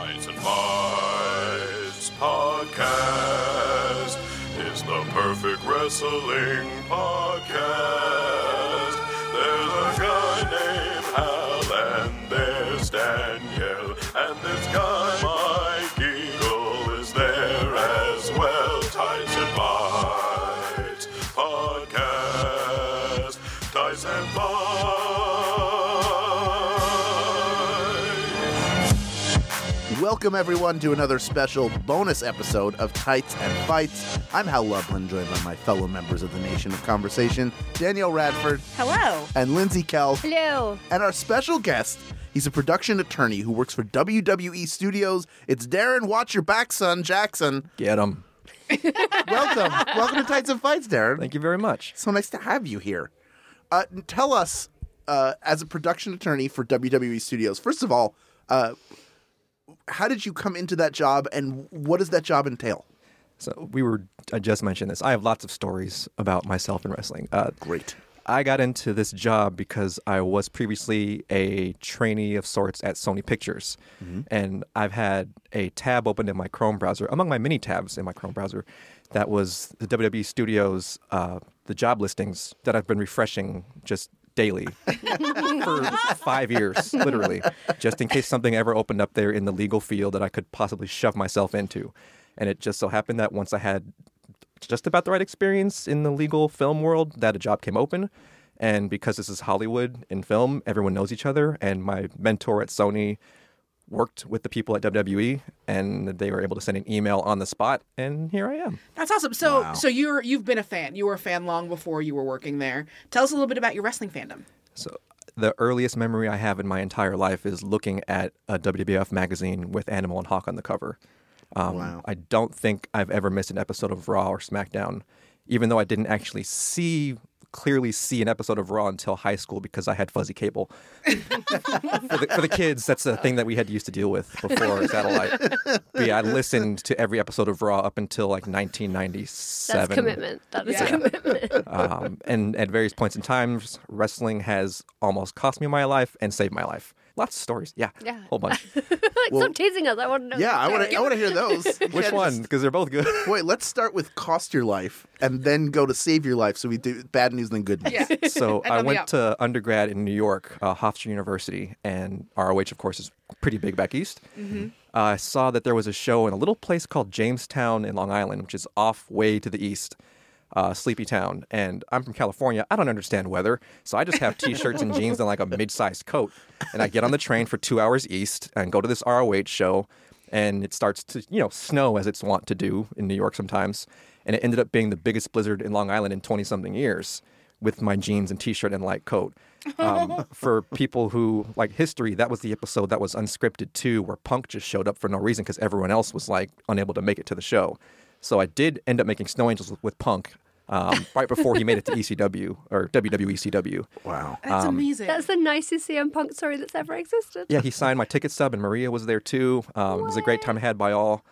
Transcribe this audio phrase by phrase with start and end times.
[0.00, 4.16] Tights and Fights podcast
[4.72, 8.69] is the perfect wrestling podcast.
[30.20, 34.18] Welcome, everyone, to another special bonus episode of Tights and Fights.
[34.34, 38.60] I'm Hal Lublin, joined by my fellow members of the Nation of Conversation, Danielle Radford
[38.76, 39.26] Hello.
[39.34, 40.18] and Lindsey Kelk.
[40.18, 40.78] Hello.
[40.90, 41.98] And our special guest,
[42.34, 45.26] he's a production attorney who works for WWE Studios.
[45.48, 47.70] It's Daron Watch Your Back, Son Jackson.
[47.78, 48.22] Get him.
[49.26, 49.72] Welcome.
[49.96, 51.18] Welcome to Tights and Fights, Daron.
[51.18, 51.94] Thank you very much.
[51.96, 53.10] So nice to have you here.
[53.72, 54.68] Uh, tell us,
[55.08, 58.14] uh, as a production attorney for WWE Studios, first of all,
[58.50, 58.74] uh,
[59.90, 62.84] how did you come into that job and what does that job entail?
[63.38, 64.02] So we were.
[64.32, 65.02] I just mentioned this.
[65.02, 67.28] I have lots of stories about myself in wrestling.
[67.32, 67.94] Uh, Great.
[68.26, 73.24] I got into this job because I was previously a trainee of sorts at Sony
[73.24, 73.76] Pictures,
[74.30, 78.04] and I've had a tab open in my Chrome browser, among my many tabs in
[78.04, 78.64] my Chrome browser,
[79.12, 84.66] that was the WWE Studios, uh, the job listings that I've been refreshing just daily
[85.64, 85.84] for
[86.16, 87.42] five years, literally,
[87.78, 90.50] just in case something ever opened up there in the legal field that I could
[90.52, 91.92] possibly shove myself into.
[92.38, 93.92] And it just so happened that once I had
[94.60, 98.10] just about the right experience in the legal film world that a job came open.
[98.58, 101.56] And because this is Hollywood in film, everyone knows each other.
[101.60, 103.16] And my mentor at Sony
[103.90, 107.38] worked with the people at WWE, and they were able to send an email on
[107.40, 107.82] the spot.
[107.98, 108.78] And here I am.
[108.94, 109.34] That's awesome.
[109.34, 109.72] So, Wow.
[109.74, 110.94] so you're you've been a fan.
[110.94, 112.86] You were a fan long before you were working there.
[113.10, 114.42] Tell us a little bit about your wrestling fandom.
[114.74, 114.96] So
[115.36, 119.72] the earliest memory I have in my entire life is looking at a WWF magazine
[119.72, 120.98] with Animal and Hawk on the cover.
[121.56, 122.02] Um, Wow.
[122.04, 125.02] I don't think I've ever missed an episode of Raw or SmackDown,
[125.46, 127.16] even though I didn't actually see
[127.52, 130.70] clearly see an episode of Raw until high school because I had fuzzy cable.
[131.04, 134.30] for, the, for the kids, that's a thing that we had used to deal with
[134.40, 135.30] before satellite.
[135.64, 140.42] But yeah, I listened to every episode of Raw up until like 1997 That's commitment.
[140.52, 140.84] That is Yeah.
[140.84, 141.64] a commitment.
[141.66, 146.32] um, and at various points in times, wrestling has almost cost me my life and
[146.32, 146.94] saved my life.
[147.20, 148.18] Lots of stories, yeah, Yeah.
[148.30, 148.66] whole bunch.
[148.74, 148.88] like,
[149.30, 149.98] Well- stop teasing us.
[149.98, 150.36] I want to know.
[150.38, 150.96] Yeah, I want to.
[150.96, 151.66] I want to hear those.
[151.92, 152.40] Which one?
[152.40, 153.06] Because they're both good.
[153.26, 156.56] Wait, let's start with cost your life and then go to save your life.
[156.56, 157.92] So we do bad news then good news.
[157.92, 158.06] Yeah.
[158.28, 162.98] so I went to undergrad in New York, uh, Hofstra University, and ROH, of course,
[162.98, 163.10] is
[163.42, 164.22] pretty big back east.
[164.38, 164.68] Mm-hmm.
[164.94, 167.94] Uh, I saw that there was a show in a little place called Jamestown in
[167.96, 169.94] Long Island, which is off way to the east.
[170.56, 172.66] Uh, sleepy town, and I'm from California.
[172.70, 176.06] I don't understand weather, so I just have t-shirts and jeans and like a mid-sized
[176.06, 176.32] coat.
[176.72, 179.44] And I get on the train for two hours east and go to this ROH
[179.46, 179.86] show,
[180.32, 183.36] and it starts to you know snow as it's wont to do in New York
[183.36, 183.86] sometimes.
[184.26, 187.22] And it ended up being the biggest blizzard in Long Island in 20 something years
[187.60, 189.34] with my jeans and t-shirt and light coat.
[189.78, 194.16] Um, for people who like history, that was the episode that was unscripted too, where
[194.16, 197.18] Punk just showed up for no reason because everyone else was like unable to make
[197.18, 197.78] it to the show.
[198.20, 200.34] So I did end up making Snow Angels with, with Punk
[200.70, 203.84] um, right before he made it to ECW or WWE CW.
[204.04, 204.38] Wow.
[204.42, 205.08] That's amazing.
[205.08, 207.46] That's the nicest CM Punk story that's ever existed.
[207.48, 209.64] Yeah, he signed my ticket stub, and Maria was there too.
[209.74, 211.24] Um, it was a great time had by all,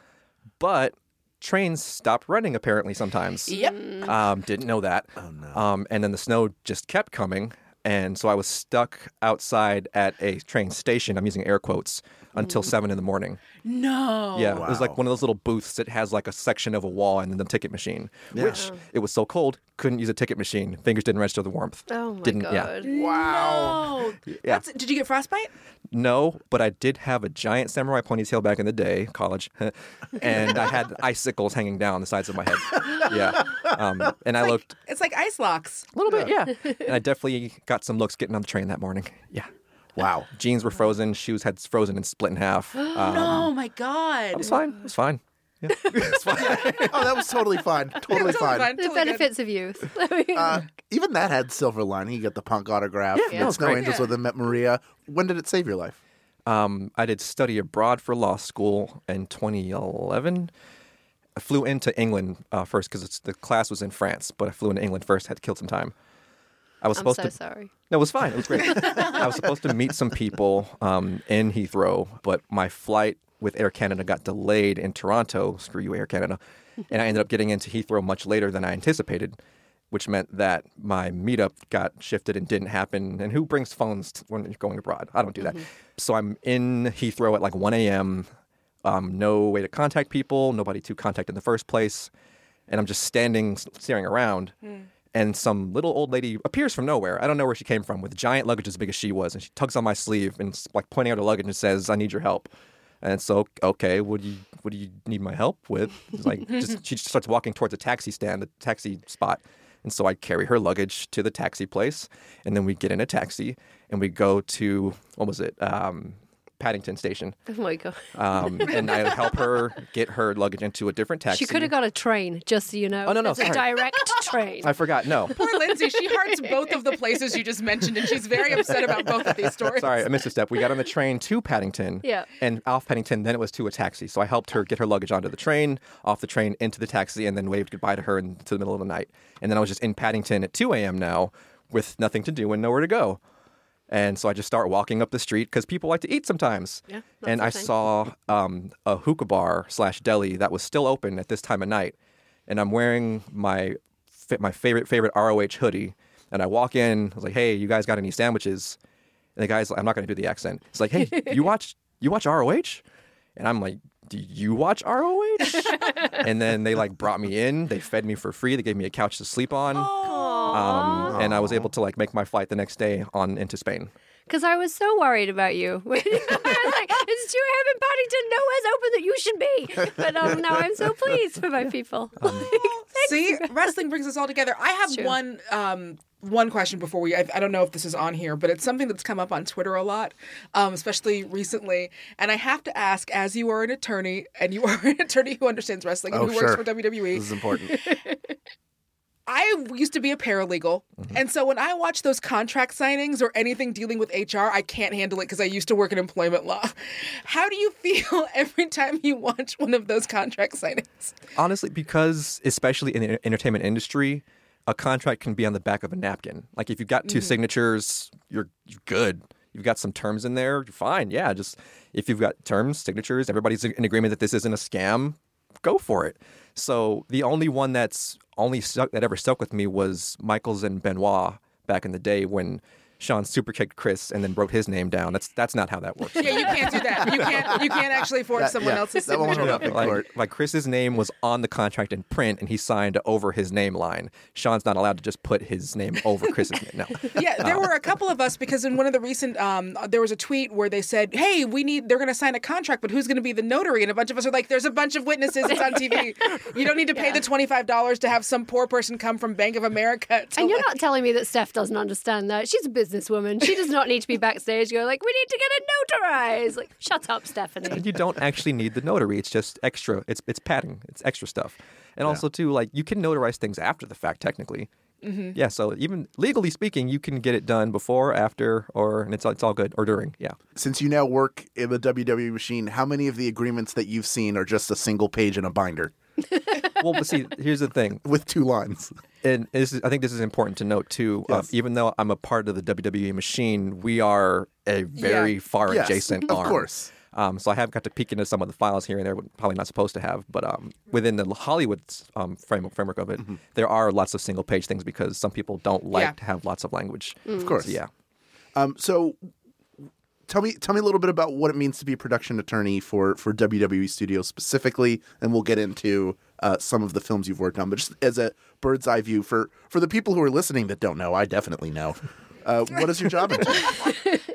[0.59, 0.95] but
[1.41, 3.49] trains stopped running apparently sometimes.
[3.49, 3.73] yep.
[4.09, 5.07] Um, didn't know that.
[5.17, 5.55] Oh no.
[5.55, 7.53] Um, and then the snow just kept coming,
[7.85, 11.17] and so I was stuck outside at a train station.
[11.17, 12.03] I'm using air quotes
[12.35, 13.39] until seven in the morning.
[13.65, 14.37] No.
[14.39, 16.85] Yeah, it was like one of those little booths that has like a section of
[16.85, 18.11] a wall and then the ticket machine.
[18.33, 20.77] Which it was so cold, couldn't use a ticket machine.
[20.77, 21.85] Fingers didn't register the warmth.
[21.91, 22.85] Oh my didn't, god.
[22.85, 23.03] Yeah.
[23.05, 24.13] Wow.
[24.27, 24.35] Yeah.
[24.45, 25.51] That's, did you get frostbite?
[25.91, 29.49] No, but I did have a giant samurai ponytail back in the day, college,
[30.23, 32.59] and I had icicles hanging down the sides of my head.
[33.15, 33.43] Yeah,
[33.79, 35.87] um, and I looked It's like ice locks.
[35.95, 38.81] a little bit, yeah, and I definitely got some looks getting on the train that
[38.81, 39.07] morning.
[39.31, 39.47] Yeah,
[40.03, 40.27] Wow.
[40.39, 42.75] jeans were frozen, shoes had frozen and split in half.
[42.77, 44.31] Um, oh my god.
[44.33, 44.71] it was fine.
[44.71, 45.21] It was fine.
[45.61, 46.37] Yeah, it's fine.
[46.93, 47.89] Oh, that was totally fine.
[48.03, 48.59] Totally fine.
[48.59, 48.95] The Totally good.
[48.95, 49.91] benefits of youth.
[50.37, 50.61] Uh,
[50.93, 52.15] even that had silver lining.
[52.15, 53.19] You got the punk autograph.
[53.19, 53.79] Yeah, you that was Snow great.
[53.79, 54.01] Angels Yeah.
[54.03, 54.81] with him met Maria.
[55.07, 56.01] When did it save your life?
[56.47, 60.51] Um, I did study abroad for law school in 2011.
[61.37, 64.71] I flew into England uh, first because the class was in France, but I flew
[64.71, 65.27] into England first.
[65.27, 65.93] Had to kill some time.
[66.83, 67.31] I was I'm supposed so to.
[67.31, 67.71] sorry.
[67.91, 68.33] No, it was fine.
[68.33, 68.63] It was great.
[68.87, 73.71] I was supposed to meet some people um, in Heathrow, but my flight with Air
[73.71, 75.57] Canada got delayed in Toronto.
[75.59, 76.39] Screw you, Air Canada.
[76.91, 79.35] And I ended up getting into Heathrow much later than I anticipated,
[79.91, 83.21] which meant that my meetup got shifted and didn't happen.
[83.21, 85.09] And who brings phones when you're going abroad?
[85.15, 85.57] I don't do that.
[85.97, 88.27] So I'm in Heathrow at like 1 a.m.
[88.85, 92.11] um, no way to contact people, nobody to contact in the first place,
[92.69, 94.53] and I'm just standing, staring around.
[95.19, 97.21] And some little old lady appears from nowhere.
[97.21, 99.35] I don't know where she came from with giant luggage as big as she was,
[99.35, 101.97] and she tugs on my sleeve and like pointing out her luggage and says, "I
[101.97, 102.49] need your help."
[103.03, 105.91] And so, okay, what do you what do you need my help with?
[106.13, 109.41] It's like just, she just starts walking towards a taxi stand, a taxi spot.
[109.83, 112.09] And so I carry her luggage to the taxi place,
[112.45, 113.57] and then we get in a taxi
[113.91, 115.57] and we go to what was it?
[115.61, 116.15] Um,
[116.59, 117.35] Paddington Station.
[117.49, 117.95] Oh my god.
[118.15, 121.45] Um, and I help her get her luggage into a different taxi.
[121.45, 123.07] She could have got a train, just so you know.
[123.07, 124.63] Oh, no, no, It's a direct train.
[124.65, 125.07] I forgot.
[125.07, 125.89] No, Poor Lindsey.
[125.89, 129.27] She hearts both of the places you just mentioned, and she's very upset about both
[129.27, 129.81] of these stories.
[129.81, 130.51] sorry, I missed a step.
[130.51, 132.01] We got on the train to Paddington.
[132.05, 132.25] Yeah.
[132.41, 134.07] And off Paddington, then it was to a taxi.
[134.07, 136.87] So I helped her get her luggage onto the train, off the train into the
[136.87, 139.09] taxi, and then waved goodbye to her into the middle of the night.
[139.43, 140.99] And then I was just in Paddington at 2 a.m.
[140.99, 141.33] now
[141.71, 143.21] with nothing to do and nowhere to go.
[143.91, 146.83] And so I just start walking up the street because people like to eat sometimes.
[146.89, 147.65] Yeah, and I thing.
[147.65, 151.69] saw um, a hookah bar slash deli that was still open at this time of
[151.69, 151.95] night.
[152.47, 153.77] And I'm wearing my
[154.39, 155.95] my favorite favorite ROH hoodie.
[156.31, 157.11] And I walk in.
[157.13, 158.77] I was like, "Hey, you guys got any sandwiches?"
[159.37, 161.43] And the guy's like, "I'm not going to do the accent." It's like, "Hey, you
[161.43, 162.83] watch you watch ROH?"
[163.39, 163.79] And I'm like,
[164.11, 165.63] "Do you watch ROH?"
[166.13, 167.69] and then they like brought me in.
[167.69, 168.57] They fed me for free.
[168.57, 169.77] They gave me a couch to sleep on.
[170.57, 173.57] Um, and I was able to like make my flight the next day on into
[173.57, 173.91] Spain.
[174.27, 175.83] Because I was so worried about you.
[175.87, 177.67] I was like, it's 2 a.m.
[177.73, 178.25] in Paddington.
[178.31, 179.91] Nowhere's open that you should be.
[179.97, 182.11] But um, now I'm so pleased for my people.
[182.23, 182.45] Um,
[183.09, 184.55] See, wrestling brings us all together.
[184.61, 187.15] I have one um, one question before we.
[187.17, 189.33] I, I don't know if this is on here, but it's something that's come up
[189.33, 190.13] on Twitter a lot,
[190.53, 191.91] um, especially recently.
[192.19, 195.39] And I have to ask, as you are an attorney, and you are an attorney
[195.41, 196.43] who understands wrestling and Oh, who sure.
[196.57, 197.81] works for WWE, This is important.
[199.29, 201.17] I used to be a paralegal, mm-hmm.
[201.17, 204.95] and so when I watch those contract signings or anything dealing with HR, I can't
[204.95, 206.65] handle it because I used to work in employment law.
[207.25, 211.13] How do you feel every time you watch one of those contract signings?
[211.37, 214.25] Honestly, because especially in the entertainment industry,
[214.67, 216.47] a contract can be on the back of a napkin.
[216.57, 217.25] Like if you've got 2 mm-hmm.
[217.25, 219.23] signatures, you're you're good.
[219.53, 221.11] You've got some terms in there, you're fine.
[221.11, 221.59] Yeah, just
[221.93, 225.15] if you've got terms, signatures, everybody's in agreement that this isn't a scam,
[225.63, 226.17] go for it.
[226.55, 230.83] So the only one that's only stuck that ever stuck with me was Michaels and
[230.83, 231.35] Benoit
[231.67, 232.61] back in the day when
[233.01, 235.13] Shawn superkicked Chris and then wrote his name down.
[235.13, 236.15] That's that's not how that works.
[236.17, 237.13] Yeah, you can't do that.
[237.13, 237.63] You can't.
[237.63, 240.07] You can't actually forge That- someone yeah, else's that won't hold up in like, court.
[240.17, 243.75] like Chris's name was on the contract in print and he signed over his name
[243.75, 244.11] line.
[244.35, 246.73] Shawn's not allowed to just put his name over Chris's name.
[246.75, 246.87] No.
[247.21, 250.01] Yeah, there were a couple of us because in one of the recent, um, there
[250.01, 252.83] was a tweet where they said, "Hey, we need they're going to sign a contract,
[252.83, 254.65] but who's going to be the notary?" And a bunch of us are like, "There's
[254.65, 255.45] a bunch of witnesses.
[255.49, 256.15] It's on TV.
[256.57, 259.19] You don't need to pay the twenty five dollars to have some poor person come
[259.19, 262.49] from Bank of America." To And you're not telling me that Steph doesn't understand that.
[262.49, 263.43] She's a businesswoman.
[263.43, 266.57] She does not need to be backstage going like, we need to get it notarized.
[266.57, 267.69] Like, shut up, Stephanie.
[267.71, 269.19] And you don't actually need the notary.
[269.19, 270.05] It's just extra.
[270.09, 270.83] It's it's padding.
[270.89, 271.59] It's extra stuff.
[271.97, 274.69] And also too, like you can notarize things after the fact technically.
[275.05, 275.33] Mm-hmm.
[275.35, 279.25] Yeah, so even legally speaking, you can get it done before, after, or and it's
[279.25, 280.17] it's all good or during.
[280.19, 280.33] Yeah.
[280.57, 284.07] Since you now work in the WWE machine, how many of the agreements that you've
[284.07, 285.93] seen are just a single page in a binder
[286.85, 288.01] Well, but see, here's the thing.
[288.05, 288.93] with two lines?
[289.25, 291.25] and this is, I think this is important to note too.
[291.29, 291.53] Yes.
[291.53, 295.39] even though I'm a part of the WWE machine, we are a very Yeah.
[295.41, 296.49] far Yes, adjacent of arm.
[296.49, 296.93] course.
[297.15, 299.17] Um, so I have got to peek into some of the files here and there,
[299.39, 301.81] probably not supposed to have, but um, within the Hollywood
[302.15, 303.37] um, frame, framework of it, Mm-hmm.
[303.55, 306.13] there are lots of single page things because some people don't like Yeah.
[306.13, 307.17] to have lots of language.
[307.27, 307.65] Of course.
[307.65, 307.87] So, yeah.
[308.55, 309.17] Um, so
[310.29, 312.39] tell me tell me a little bit about what it means to be a production
[312.39, 317.27] attorney for for WWE Studios specifically, and we'll get into uh, some of the films
[317.29, 317.69] you've worked on.
[317.71, 320.81] But just as a bird's eye view for for the people who are listening that
[320.81, 321.97] don't know, I definitely know.
[322.47, 323.55] Uh, what is your job entail?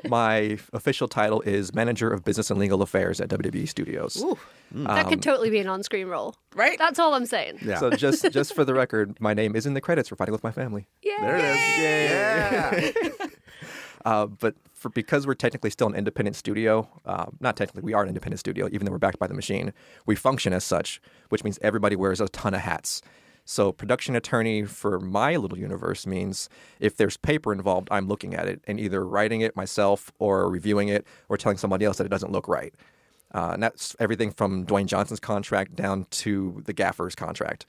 [0.08, 4.24] My official title is Manager of Business and Legal Affairs at WWE Studios.
[4.70, 6.36] that could totally be an on screen role.
[6.54, 6.78] Right?
[6.78, 7.58] That's all I'm saying.
[7.62, 7.78] Yeah.
[7.80, 10.44] So just just for the record, my name is in the credits for Fighting with
[10.44, 10.86] My Family.
[11.02, 11.16] Yeah.
[11.22, 13.10] there it is.
[13.18, 13.26] Yeah.
[14.04, 18.02] Uh, but for because we're technically still an independent studio, uh, not technically, we are
[18.02, 19.72] an independent studio, even though we're backed by the machine.
[20.04, 21.00] We function as such,
[21.30, 23.00] which means everybody wears a ton of hats.
[23.46, 26.50] So production attorney for my little universe means
[26.80, 30.88] if there's paper involved, I'm looking at it and either writing it myself or reviewing
[30.88, 32.74] it or telling somebody else that it doesn't look right.
[33.34, 37.64] Uh, and that's everything from Dwayne Johnson's contract down to the gaffer's contract,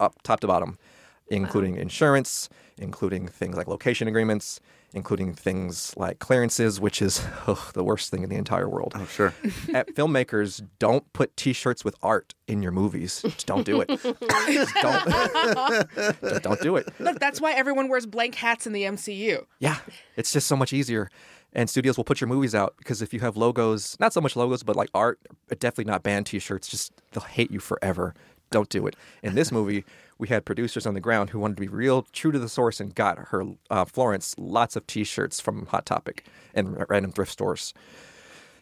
[0.00, 0.78] up top to bottom,
[1.28, 4.60] including insurance, including things like location agreements,
[4.94, 8.92] including things like clearances, which is ugh, oh, the worst thing in the entire world.
[8.96, 9.34] Oh, sure.
[9.74, 13.22] At filmmakers, don't put T-shirts with art in your movies.
[13.22, 13.88] Just don't do it.
[13.88, 15.90] Just don't.
[16.22, 16.88] Just don't do it.
[16.98, 19.44] Look, that's why everyone wears blank hats in the MCU.
[19.58, 19.78] Yeah,
[20.16, 21.10] it's just so much easier.
[21.52, 24.36] And studios will put your movies out because if you have logos, not so much
[24.36, 25.18] logos, but like art,
[25.48, 28.14] definitely not band T-shirts, just they'll hate you forever.
[28.50, 28.96] Don't do it.
[29.22, 29.84] In this movie,
[30.18, 32.80] we had producers on the ground who wanted to be real true to the source
[32.80, 37.72] and got her uh, Florence lots of T-shirts from Hot Topic and random thrift stores.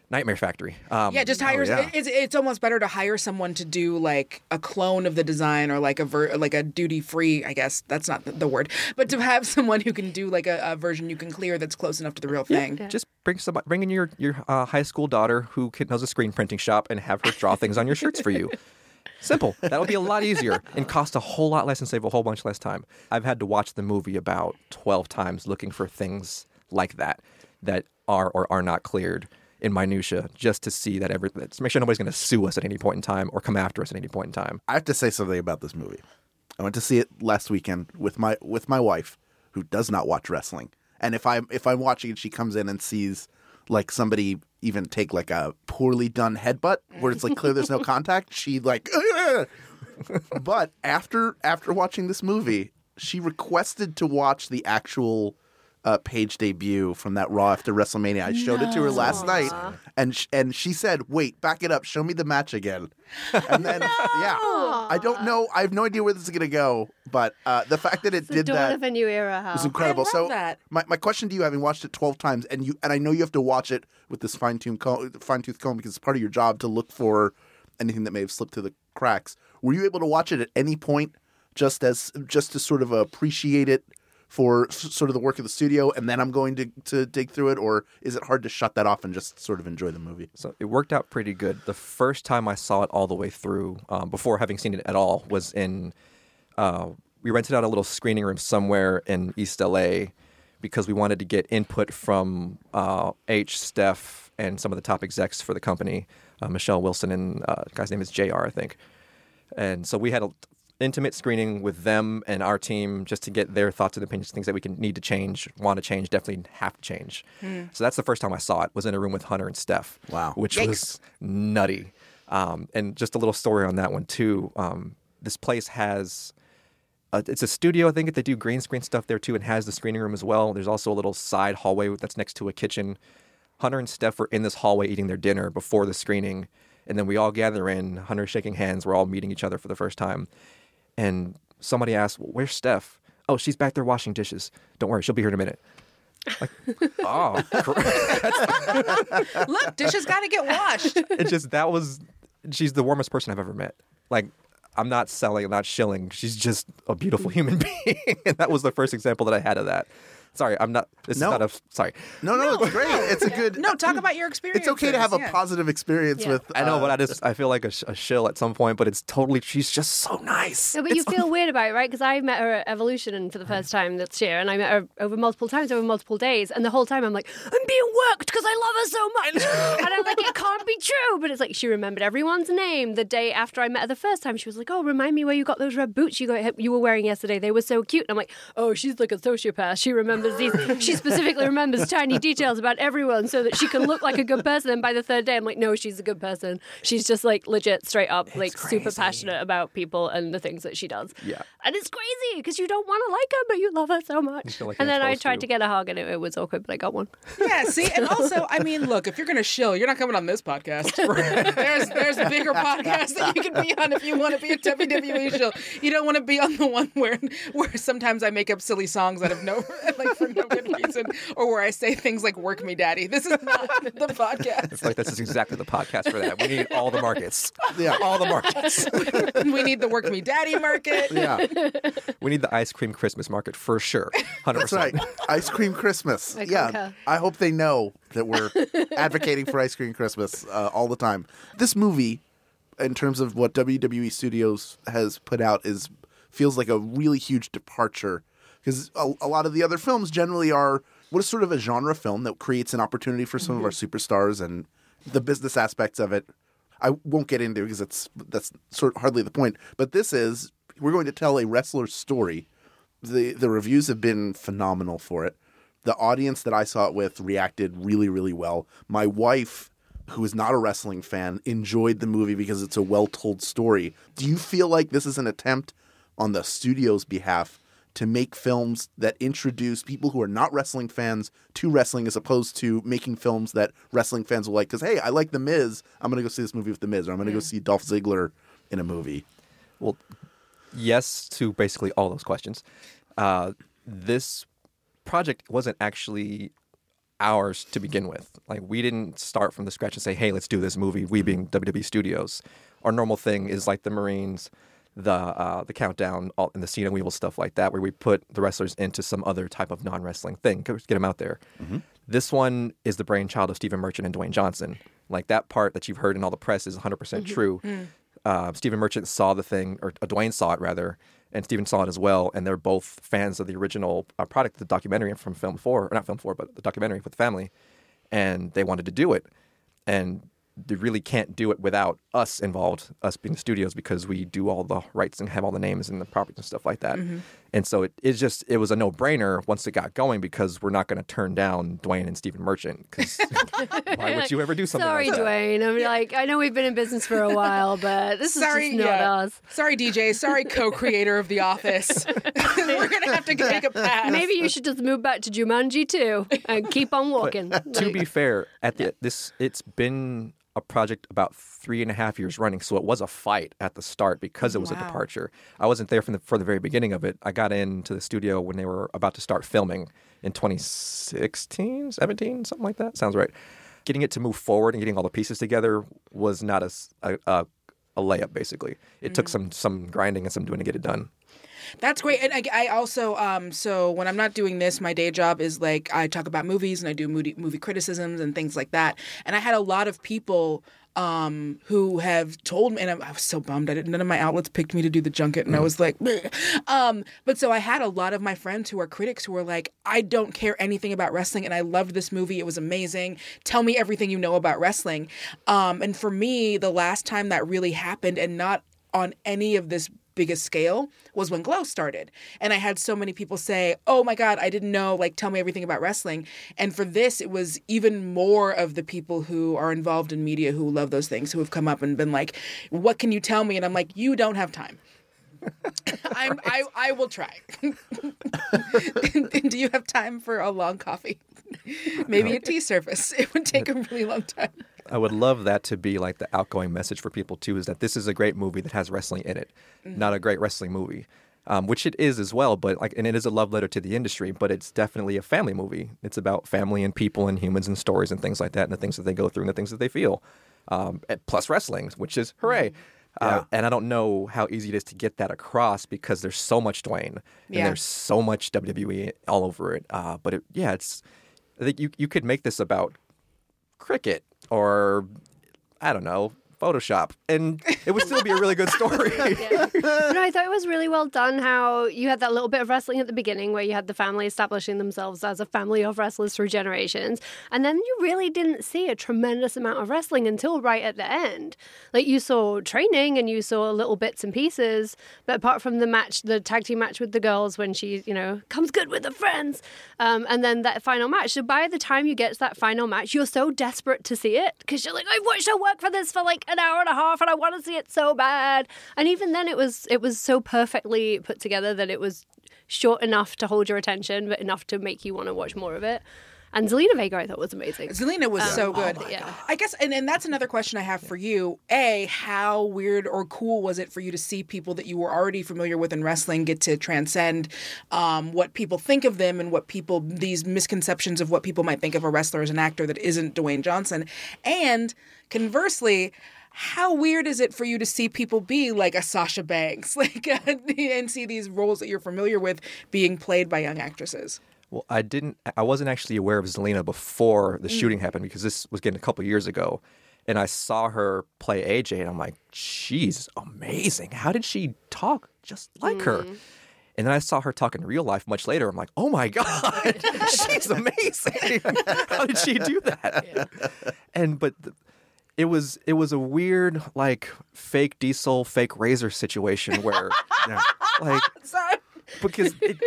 [0.09, 0.77] Nightmare Factory.
[0.89, 1.65] Um, Yeah, just hire.
[1.65, 1.89] yeah.
[1.93, 5.69] It's it's almost better to hire someone to do like a clone of the design
[5.69, 7.43] or like a ver- like a duty free.
[7.43, 10.47] I guess that's not the, the word, but to have someone who can do like
[10.47, 12.79] a, a version you can clear that's close enough to the real thing.
[12.87, 16.07] Just bring somebody, bring in your your uh, high school daughter who can, knows a
[16.07, 18.49] screen printing shop and have her draw things on your shirts for you.
[19.19, 19.55] Simple.
[19.61, 22.09] That would be a lot easier and cost a whole lot less and save a
[22.09, 22.85] whole bunch less time.
[23.11, 27.19] I've had to watch the movie about twelve times looking for things like that
[27.63, 29.27] that are or are not cleared
[29.59, 32.57] in minutia, just to see that every to make sure nobody's going to sue us
[32.57, 34.61] at any point in time or come after us at any point in time.
[34.67, 35.99] I have to say something about this movie.
[36.59, 39.17] I went to see it last weekend with my with my wife,
[39.51, 40.69] who does not watch wrestling.
[40.99, 43.27] And if I'm if I'm watching and she comes in and sees
[43.69, 47.79] like somebody even take like a poorly done headbutt where it's like clear there's no
[47.79, 48.89] contact, she like.
[50.41, 55.35] But after after watching this movie, she requested to watch the actual
[55.83, 58.23] uh, page debut from that Raw after WrestleMania.
[58.23, 59.51] I showed it to her last night,
[59.95, 61.83] and sh- and she said, "Wait, back it up.
[61.83, 62.91] Show me the match again."
[63.49, 63.81] And then,
[64.19, 64.37] yeah,
[64.89, 65.47] I don't know.
[65.55, 68.27] I have no idea where this is gonna go, but uh, the fact that it
[68.27, 69.53] The did dawn that of a new era, Hal.
[69.53, 70.03] was incredible.
[70.03, 70.59] love so, that.
[70.69, 73.11] my my question to you, having watched it twelve times, and you and I know
[73.11, 75.99] you have to watch it with this fine tune comb, fine tooth comb because it's
[75.99, 77.33] part of your job to look for
[77.79, 79.35] anything that may have slipped through the cracks.
[79.61, 81.13] Were you able to watch it at any point,
[81.55, 83.83] just as just to sort of appreciate it?
[84.27, 87.31] For sort of the work of the studio, and then I'm going to, to dig
[87.31, 89.91] through it, or is it hard to shut that off and just sort of enjoy
[89.91, 90.29] the movie?
[90.35, 91.61] So it worked out pretty good.
[91.65, 94.81] The first time I saw it all the way through, um, before having seen it
[94.85, 95.93] at all, was in.
[96.57, 96.89] Uh,
[97.23, 100.07] we rented out a little screening room somewhere in East LA
[100.61, 105.03] because we wanted to get input from uh, H, Steph, and some of the top
[105.03, 106.07] execs for the company.
[106.41, 108.77] Uh, Michelle Wilson and uh, guy's name is JR, I think.
[109.55, 110.33] And so we had an
[110.79, 114.45] intimate screening with them and our team just to get their thoughts and opinions, things
[114.45, 117.25] that we can need to change, want to change, definitely have to change.
[117.71, 118.71] So that's the first time I saw it.
[118.73, 119.99] Was in a room with Hunter and Steph.
[120.09, 120.33] Wow.
[120.35, 120.67] which Yikes.
[120.67, 121.93] was nutty.
[122.27, 124.51] Um, and just a little story on that one too.
[124.55, 126.33] Um, this place has.
[127.13, 128.13] Uh, it's a studio, I think.
[128.13, 130.53] They do green screen stuff there too, and has the screening room as well.
[130.53, 132.97] There's also a little side hallway that's next to a kitchen.
[133.59, 136.49] Hunter and Steph were in this hallway eating their dinner before the screening,
[136.85, 137.95] and then we all gather in.
[137.95, 138.85] Hunter shaking hands.
[138.85, 140.27] We're all meeting each other for the first time,
[140.97, 142.99] and somebody asked, well, "Where's Steph?"
[143.29, 144.51] Oh, she's back there washing dishes.
[144.79, 145.59] Don't worry, she'll be here in a minute.
[146.41, 146.49] Like,
[146.99, 147.41] oh,
[149.47, 150.97] Look, dishes got to get washed.
[150.97, 151.99] it just that was
[152.51, 153.75] she's the warmest person I've ever met.
[154.09, 154.27] Like
[154.75, 156.09] I'm not selling, I'm not shilling.
[156.09, 159.57] She's just a beautiful human being, and that was the first example that I had
[159.57, 159.87] of that.
[160.33, 160.87] Sorry, I'm not.
[161.07, 161.27] This No.
[161.27, 161.49] is not a.
[161.69, 162.87] Sorry, No, no, it's great.
[162.89, 163.57] It's a good.
[163.67, 164.59] No, talk about your experience.
[164.59, 166.33] it's okay to have a positive experience Yeah.
[166.33, 166.51] with.
[166.55, 168.53] I know, uh, but I just I feel like a, sh- a shill at some
[168.53, 168.77] point.
[168.77, 169.41] But it's totally.
[169.41, 170.75] She's just so nice.
[170.75, 171.89] No, but you It's- feel weird about it, right?
[171.89, 174.69] Because I met her at Evolution for the first time this year, and I met
[174.71, 177.89] her over multiple times, over multiple days, and the whole time I'm like, I'm being
[178.11, 181.19] worked because I love her so much, and I'm like, it can't be true.
[181.19, 184.21] But it's like she remembered everyone's name the day after I met her the first
[184.23, 184.37] time.
[184.37, 186.71] She was like, Oh, remind me where you got those red boots you got you
[186.71, 187.39] were wearing yesterday.
[187.39, 188.05] They were so cute.
[188.07, 189.79] And I'm like, Oh, she's like a sociopath.
[189.81, 190.83] She remembers these.
[190.83, 194.43] She specifically remembers tiny details about everyone so that she can look like a good
[194.43, 194.71] person.
[194.71, 196.59] And by the third day, I'm like, No, she's a good person.
[196.81, 200.75] She's just like legit, straight up, like super passionate about people and the things that
[200.75, 201.13] she does.
[201.25, 201.41] Yeah.
[201.63, 204.21] And it's crazy because you don't want to like her, but you love her so
[204.21, 204.59] much.
[204.61, 205.41] like and then I tried to.
[205.41, 207.07] to get a hug and it, it was awkward, but I got one.
[207.39, 210.25] Yeah, see, and also, I mean, look, if you're gonna shill, you're not coming on
[210.25, 210.95] this podcast.
[211.55, 214.57] there's there's bigger podcasts that you can be on if you want to be a
[214.57, 215.51] WWE shill.
[215.81, 217.19] You don't want to be on the one where
[217.53, 219.65] where sometimes I make up silly songs out of nowhere.
[219.97, 223.25] like for no good reason, or where I say things like "Work me, daddy." This
[223.25, 224.71] is not the podcast.
[224.71, 226.41] It's like this is exactly the podcast for that.
[226.41, 227.51] We need all the markets.
[227.77, 227.97] Yeah.
[228.01, 228.87] all the markets.
[229.45, 231.11] we need the "Work me, daddy" market.
[231.11, 231.45] Yeah,
[232.21, 234.11] we need the ice cream Christmas market for sure.
[234.43, 234.95] Hundred that's percent.
[234.95, 235.07] right.
[235.29, 236.35] Ice cream Christmas.
[236.37, 236.93] I yeah, concur.
[237.05, 238.49] I hope they know that we're
[238.97, 241.25] advocating for ice cream Christmas uh, all the time.
[241.57, 242.21] This movie,
[242.79, 245.89] in terms of what WWE Studios has put out, is
[246.29, 248.23] feels like a really huge departure
[248.67, 251.57] because a, a lot of the other films generally are what is sort of a
[251.57, 253.85] genre film that creates an opportunity for some of our mm-hmm.
[253.85, 254.65] superstars and
[255.05, 256.29] the business aspects of it.
[256.81, 259.55] I won't get into because it's that's sort of hardly the point.
[259.77, 262.49] But this is we're going to tell a wrestler's story.
[263.01, 265.37] the The reviews have been phenomenal for it.
[265.83, 268.67] The audience that I saw it with reacted really, really well.
[268.89, 269.71] My wife,
[270.09, 273.95] who is not a wrestling fan, enjoyed the movie because it's a well told story.
[274.17, 275.73] Do you feel like this is an attempt
[276.17, 277.61] on the studio's behalf
[277.97, 282.55] to make films that introduce people who are not wrestling fans to wrestling as opposed
[282.55, 286.11] to making films that wrestling fans will like because hey i like the miz i'm
[286.11, 288.31] gonna go see this movie with the miz or i'm gonna go see dolph ziggler
[288.69, 289.25] in a movie
[289.79, 289.97] Well,
[290.75, 292.63] yes to basically all those questions.
[293.17, 293.53] Uh,
[293.85, 294.45] this
[295.05, 296.51] project wasn't actually
[297.19, 298.39] ours to begin with.
[298.47, 301.21] Like we didn't start from the scratch and say, "Hey, let's do this movie." We
[301.23, 302.43] being WWE Studios,
[302.83, 304.51] our normal thing is like the Marines,
[304.97, 308.23] the uh, the countdown, all, and the Cena Weevil stuff like that, where we put
[308.33, 311.39] the wrestlers into some other type of non wrestling thing, get them out there.
[312.07, 314.77] This one is the brainchild of Stephen Merchant and Dwayne Johnson.
[315.09, 317.61] Like that part that you've heard in all the press is 100% true.
[318.25, 320.97] Uh, Stephen Merchant saw the thing, or uh, Dwayne saw it rather,
[321.31, 322.31] and Stephen saw it as well.
[322.33, 325.89] And they're both fans of the original uh, product, the documentary from Film 4, or
[325.93, 327.51] not Film 4, but the documentary with the family.
[328.11, 329.25] And they wanted to do it.
[329.85, 330.27] And
[330.65, 334.49] they really can't do it without us involved, us being the studios, because we do
[334.49, 336.97] all the rights and have all the names and the properties and stuff like that.
[336.97, 337.19] Mm-hmm.
[337.53, 340.61] And so it, it's just, it was a no brainer once it got going because
[340.61, 342.89] we're not going to turn down Dwayne and Stephen Merchant.
[342.89, 343.17] Because
[343.95, 345.25] why would you ever do something Sorry, like that?
[345.25, 345.67] Dwayne.
[345.67, 348.75] I'm like, I know we've been in business for a while, but this Sorry, is
[348.75, 349.13] just not yeah.
[349.13, 349.41] us.
[349.49, 350.13] Sorry, DJ.
[350.13, 352.05] Sorry, co-creator of The Office.
[352.57, 354.11] We're gonna have to make a pass.
[354.11, 357.51] Maybe you should just move back to Jumanji too and keep on walking.
[357.73, 362.17] to be fair, at the this it's been a project about three and a half
[362.17, 365.31] years running, so it was a fight at the start because it was a departure.
[365.59, 367.17] I wasn't there from the for the very beginning of it.
[367.21, 369.89] I got into the studio when they were about to start filming
[370.23, 372.97] in 2016, 17, something like that.
[372.97, 373.29] Sounds right.
[373.85, 377.47] Getting it to move forward and getting all the pieces together was not a
[377.97, 378.33] a layup.
[378.33, 379.29] Basically, it took mm.
[379.29, 381.09] some some grinding and some doing to get it done.
[381.79, 382.21] That's great.
[382.21, 385.61] And I, I also, um, so when I'm not doing this, my day job is
[385.61, 388.97] like I talk about movies and I do movie, movie criticisms and things like that.
[389.25, 390.63] And I had a lot of people
[390.97, 393.69] um, who have told me, and I, I was so bummed.
[393.69, 395.79] I didn't, none of my outlets picked me to do the junket, and I was
[395.79, 395.95] like,
[396.67, 399.43] um, but so I had a lot of my friends who are critics who were
[399.43, 402.39] like, I don't care anything about wrestling, and I loved this movie.
[402.39, 403.19] It was amazing.
[403.43, 405.07] Tell me everything you know about wrestling.
[405.45, 409.69] Um, and for me, the last time that really happened, and not on any of
[409.69, 412.11] this biggest scale was when Glow started.
[412.41, 415.29] And I had so many people say, Oh my God, I didn't know, like, tell
[415.29, 416.27] me everything about wrestling.
[416.57, 420.51] And for this, it was even more of the people who are involved in media
[420.51, 422.35] who love those things who have come up and been like,
[422.71, 423.55] What can you tell me?
[423.55, 424.79] And I'm like, You don't have time.
[426.15, 427.31] I'm, I, I will try.
[427.61, 431.19] Do you have time for a long coffee?
[432.07, 433.13] Maybe a tea service.
[433.17, 434.51] It would take a really long time.
[434.91, 437.57] I would love that to be like the outgoing message for people too.
[437.57, 439.51] Is that this is a great movie that has wrestling in it,
[439.83, 441.05] not a great wrestling movie,
[441.47, 442.55] um, which it is as well.
[442.57, 444.31] But like, and it is a love letter to the industry.
[444.31, 445.91] But it's definitely a family movie.
[446.03, 448.77] It's about family and people and humans and stories and things like that, and the
[448.77, 450.21] things that they go through and the things that they feel.
[450.69, 452.71] Um, and plus wrestling, which is hooray.
[453.19, 456.37] Uh, and I don't know how easy it is to get that across because there's
[456.37, 457.63] so much Dwayne and Yeah.
[457.63, 459.87] there's so much WWE all over it.
[459.89, 461.01] Uh, but it, yeah, it's
[461.59, 462.93] I think you you could make this about
[463.79, 465.07] cricket or
[465.81, 469.11] I don't know Photoshop, and it would still be a really good story.
[469.87, 472.69] But I thought it was really well done how you had that little bit of
[472.69, 475.97] wrestling at the beginning where you had the family establishing themselves as a family of
[475.97, 477.21] wrestlers through generations.
[477.51, 481.09] And then you really didn't see a tremendous amount of wrestling until right at the
[481.09, 481.55] end.
[481.93, 484.97] Like you saw training and you saw little bits and pieces.
[485.25, 488.13] But apart from the match, the tag team match with the girls when she, you
[488.13, 489.61] know, comes good with the friends.
[489.99, 491.31] Um, and then that final match.
[491.31, 494.37] So by the time you get to that final match, you're so desperate to see
[494.37, 496.89] it because you're like, I've watched her work for this for like an hour and
[496.89, 498.67] a half and I want to see it so bad.
[498.95, 502.25] And even then it was it was so perfectly put together that it was
[502.67, 505.75] short enough to hold your attention, but enough to make you want to watch more
[505.75, 506.01] of it.
[506.53, 507.89] And Zelina Vega I thought was amazing.
[507.89, 508.97] Zelina was so good.
[509.09, 509.33] yeah.
[509.47, 511.59] I guess, and, and that's another question I have for you.
[511.69, 515.11] A, how weird or cool was it for you to see people that you were
[515.11, 517.49] already familiar with in wrestling get to transcend
[517.91, 521.81] um, what people think of them and what people, these misconceptions of what people might
[521.81, 524.05] think of a wrestler as an actor that isn't Dwayne Johnson?
[524.43, 524.93] And
[525.29, 526.13] conversely,
[526.59, 530.27] how weird is it for you to see people be like a Sasha Banks, like,
[530.27, 534.39] and see these roles that you're familiar with being played by young actresses?
[534.69, 535.37] well, I didn't.
[535.55, 537.79] I wasn't actually aware of Zelina before the mm.
[537.79, 539.81] shooting happened because this was getting a couple years ago,
[540.27, 544.11] and I saw her play AJ, and I'm like, she's amazing.
[544.11, 546.23] How did she talk just like her?
[546.23, 546.37] Mm.
[546.97, 548.67] And then I saw her talk in real life much later.
[548.67, 551.61] I'm like, oh my god, she's amazing.
[552.09, 553.93] How did she do that?
[554.13, 554.55] And but.
[554.61, 554.73] The,
[555.37, 560.09] it was it was a weird like fake diesel fake razor situation where
[561.01, 561.77] like Sorry.
[562.21, 562.77] because it,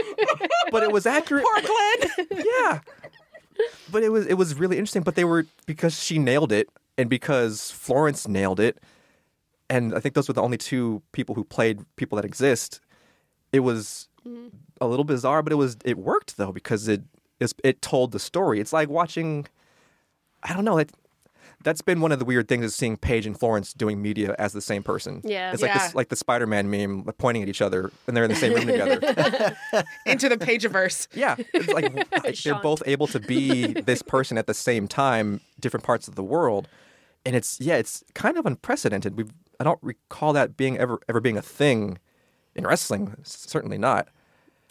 [0.70, 2.26] but it was accurate Poor Glenn.
[2.30, 2.80] yeah
[3.90, 7.08] but it was it was really interesting but they were because she nailed it and
[7.08, 8.78] because florence nailed it
[9.68, 12.80] and i think those were the only two people who played people that exist
[13.52, 14.48] it was mm-hmm.
[14.80, 17.02] a little bizarre, but it was it worked though because it
[17.38, 18.60] it, it told the story.
[18.60, 19.46] It's like watching.
[20.42, 20.78] I don't know.
[20.78, 20.90] It,
[21.62, 24.52] that's been one of the weird things is seeing Paige and Florence doing media as
[24.52, 25.20] the same person.
[25.24, 25.52] Yeah.
[25.52, 25.78] it's like Yeah.
[25.86, 28.54] this, like the Spider-Man meme, like, pointing at each other, and they're in the same
[28.54, 28.94] room together.
[30.06, 31.08] Into the Pageverse.
[31.14, 32.62] Yeah, it's like they're Sean.
[32.62, 36.66] both able to be this person at the same time, different parts of the world,
[37.26, 39.16] and it's yeah, it's kind of unprecedented.
[39.18, 39.24] We
[39.58, 41.98] I don't recall that being ever ever being a thing
[42.54, 43.14] in wrestling.
[43.22, 44.08] Certainly not.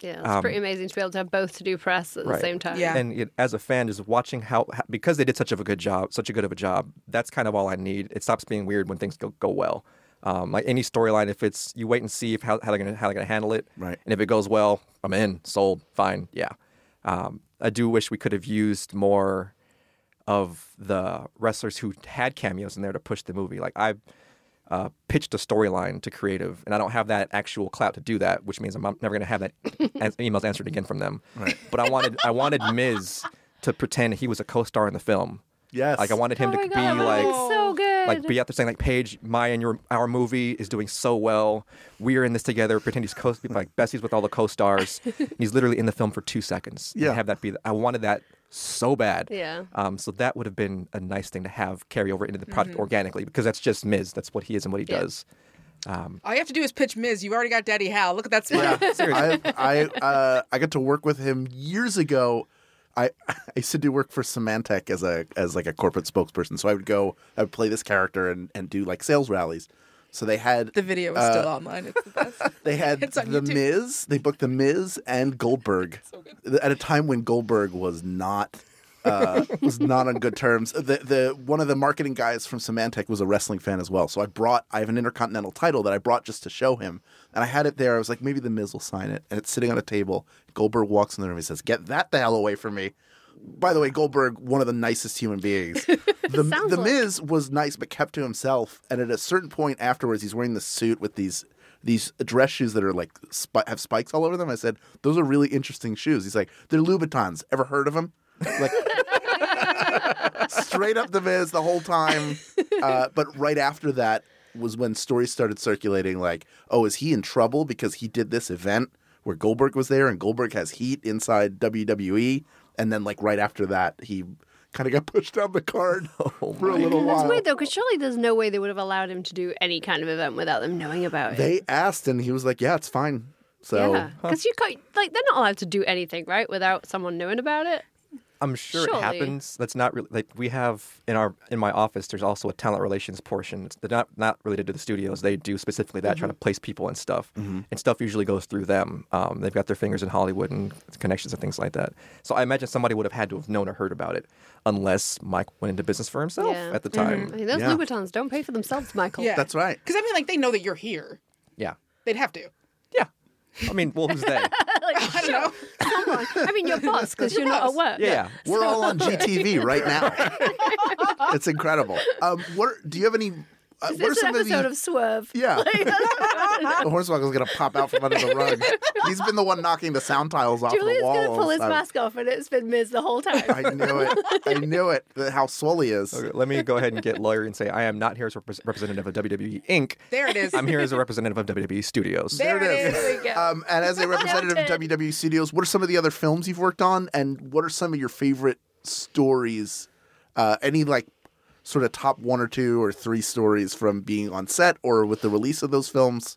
[0.02, 2.34] Yeah, it's pretty amazing to be able to have both to do press at the
[2.34, 2.80] Um, same time.
[2.80, 2.96] Yeah.
[2.96, 5.64] And it, as a fan, just watching how how- because they did such of a
[5.64, 6.92] good job, such a good of a job.
[7.08, 8.08] That's kind of all I need.
[8.12, 9.84] It stops being weird when things go go well.
[10.24, 12.96] Um, like any storyline, if it's you wait and see if how, how they're gonna
[12.96, 13.98] how they're gonna handle it, Right.
[14.06, 16.50] And if it goes well, I'm in, sold, fine, yeah.
[17.06, 19.54] Um, I do wish we could have used more
[20.28, 23.60] of the wrestlers who had cameos in there to push the movie.
[23.60, 23.96] Like I
[24.70, 28.20] uh, pitched a storyline to creative, and I don't have that actual clout to do
[28.20, 31.22] that, which means I'm never going to have that an- emails answered again from them.
[31.36, 31.58] Right.
[31.72, 33.24] But I wanted I wanted Miz
[33.62, 35.42] to pretend he was a co-star in the film.
[35.72, 36.00] Yes.
[36.00, 38.08] Like I wanted him Oh to my be God, that like so good.
[38.08, 41.16] like be out there saying like Paige, my and your our movie is doing so
[41.16, 41.68] well.
[42.00, 42.80] We're in this together.
[42.80, 45.00] Pretend he's co like Bessie's with all the co-stars.
[45.38, 46.94] he's literally in the film for two seconds.
[46.96, 47.14] And Yeah.
[47.14, 47.54] have that be.
[47.64, 49.28] I wanted that so bad.
[49.30, 49.66] Yeah.
[49.76, 49.98] Um.
[50.00, 52.76] So that would have been a nice thing to have carry over into the product
[52.78, 54.12] organically because that's just Miz.
[54.14, 55.02] That's what he is and what he Yeah.
[55.02, 55.26] does.
[55.88, 57.24] All you have to do is pitch Miz.
[57.24, 58.14] You've already got Daddy Hal.
[58.16, 58.78] Look at that smile.
[58.82, 62.48] Yeah, I I uh, I got to work with him years ago.
[63.00, 66.60] I I used to do work for Symantec as a as like a corporate spokesperson.
[66.60, 69.68] So I would go, I would play this character and, and do like sales rallies.
[70.12, 71.86] So they had The video is still online.
[71.86, 72.42] It's the best.
[72.64, 73.54] they had It's on the YouTube.
[73.54, 74.06] Miz.
[74.06, 76.00] They booked the Miz and Goldberg
[76.62, 78.58] at a time when Goldberg was not
[79.06, 80.72] uh, was not on good terms.
[80.74, 84.08] The the one of the marketing guys from Symantec was a wrestling fan as well.
[84.08, 87.02] So I brought I have an intercontinental title that I brought just to show him,
[87.34, 87.96] and I had it there.
[87.96, 90.26] I was like, maybe the Miz will sign it, and it's sitting on a table.
[90.54, 91.38] Goldberg walks in the room.
[91.38, 92.92] He says, "Get that the hell away from me."
[93.42, 95.86] By the way, Goldberg, one of the nicest human beings.
[96.30, 98.84] The, the like- Miz was nice, but kept to himself.
[98.92, 101.44] And at a certain point afterwards, he's wearing the suit with these
[101.84, 104.48] these dress shoes that are like spi- have spikes all over them.
[104.48, 107.44] I said, "Those are really interesting shoes." He's like, "They're Louboutins.
[107.52, 108.14] Ever heard of them?"
[108.46, 108.70] Like
[110.50, 112.38] straight up the Miz the whole time.
[112.82, 114.24] Uh, but right after that
[114.56, 116.20] was when stories started circulating.
[116.20, 118.92] Like, oh, is he in trouble because he did this event
[119.24, 122.44] where Goldberg was there and Goldberg has heat inside WWE?
[122.78, 124.24] And then like right after that, he
[124.74, 127.30] kind of got pushed down the card oh for a little That's while.
[127.30, 129.82] weird though, because surely there's no way they would have allowed him to do any
[129.82, 131.38] kind of event without them knowing about it.
[131.38, 133.28] They asked, and he was like, "Yeah, it's fine."
[133.62, 137.18] So yeah, because you can't like they're not allowed to do anything right without someone
[137.18, 137.84] knowing about it.
[138.42, 139.00] I'm sure Surely.
[139.00, 139.58] it happens.
[139.58, 142.08] That's not really like we have in our in my office.
[142.08, 143.66] There's also a talent relations portion.
[143.66, 145.22] It's they're not not related to the studios.
[145.22, 146.40] They do specifically that, trying to mm-hmm.
[146.40, 147.32] place people and stuff.
[147.38, 147.62] Mm-hmm.
[147.70, 149.06] And stuff usually goes through them.
[149.12, 151.94] Um, they've got their fingers in Hollywood and connections and things like that.
[152.24, 154.26] So I imagine somebody would have had to have known or heard about it,
[154.66, 156.72] unless Mike went into business for himself Yeah.
[156.74, 157.26] at the time.
[157.26, 157.34] Mm-hmm.
[157.34, 157.76] I mean, those Yeah.
[157.76, 159.24] Louboutins don't pay for themselves, Michael.
[159.26, 159.36] Yeah.
[159.36, 159.78] that's right.
[159.78, 161.20] Because I mean, like they know that you're here.
[161.58, 161.74] Yeah,
[162.06, 162.50] They'd have to.
[162.98, 163.06] yeah.
[163.70, 164.38] I mean, well, who's they?
[165.16, 165.54] I don't know.
[166.06, 166.28] Someone.
[166.36, 168.00] I mean, your boss because you're not at work.
[168.00, 168.30] Yeah.
[168.46, 170.14] We're all on GTV right now.
[171.34, 171.98] it's incredible.
[172.22, 173.34] Um, what do you have any?
[173.82, 174.68] Uh, what are It's an some of episode the?
[174.68, 175.32] of Swerve.
[175.34, 175.56] Yeah.
[175.64, 175.64] the
[176.90, 178.62] hornswoggle's gonna pop out from under the rug.
[179.08, 181.16] He's been the one knocking the sound tiles off Julian's the wall.
[181.16, 181.70] gonna pull his time.
[181.70, 183.42] mask off, and it's been Miz the whole time.
[183.50, 184.18] I knew it.
[184.46, 185.06] I knew it.
[185.32, 186.14] How swole he is.
[186.14, 188.36] Okay, let me go ahead and get lawyer and say I am not here as
[188.36, 189.96] a repres- representative of WWE Inc.
[190.10, 190.54] There it is.
[190.54, 192.38] I'm here as a representative of WWE Studios.
[192.38, 192.96] There, There it it is.
[192.98, 193.02] is.
[193.04, 193.42] There we go.
[193.42, 195.00] Um, and as a representative of Noted.
[195.00, 197.70] WWE Studios, what are some of the other films you've worked on, and what are
[197.70, 199.88] some of your favorite stories?
[200.36, 201.08] Uh, any like
[201.64, 205.22] sort of top one or two or three stories from being on set or with
[205.22, 206.36] the release of those films?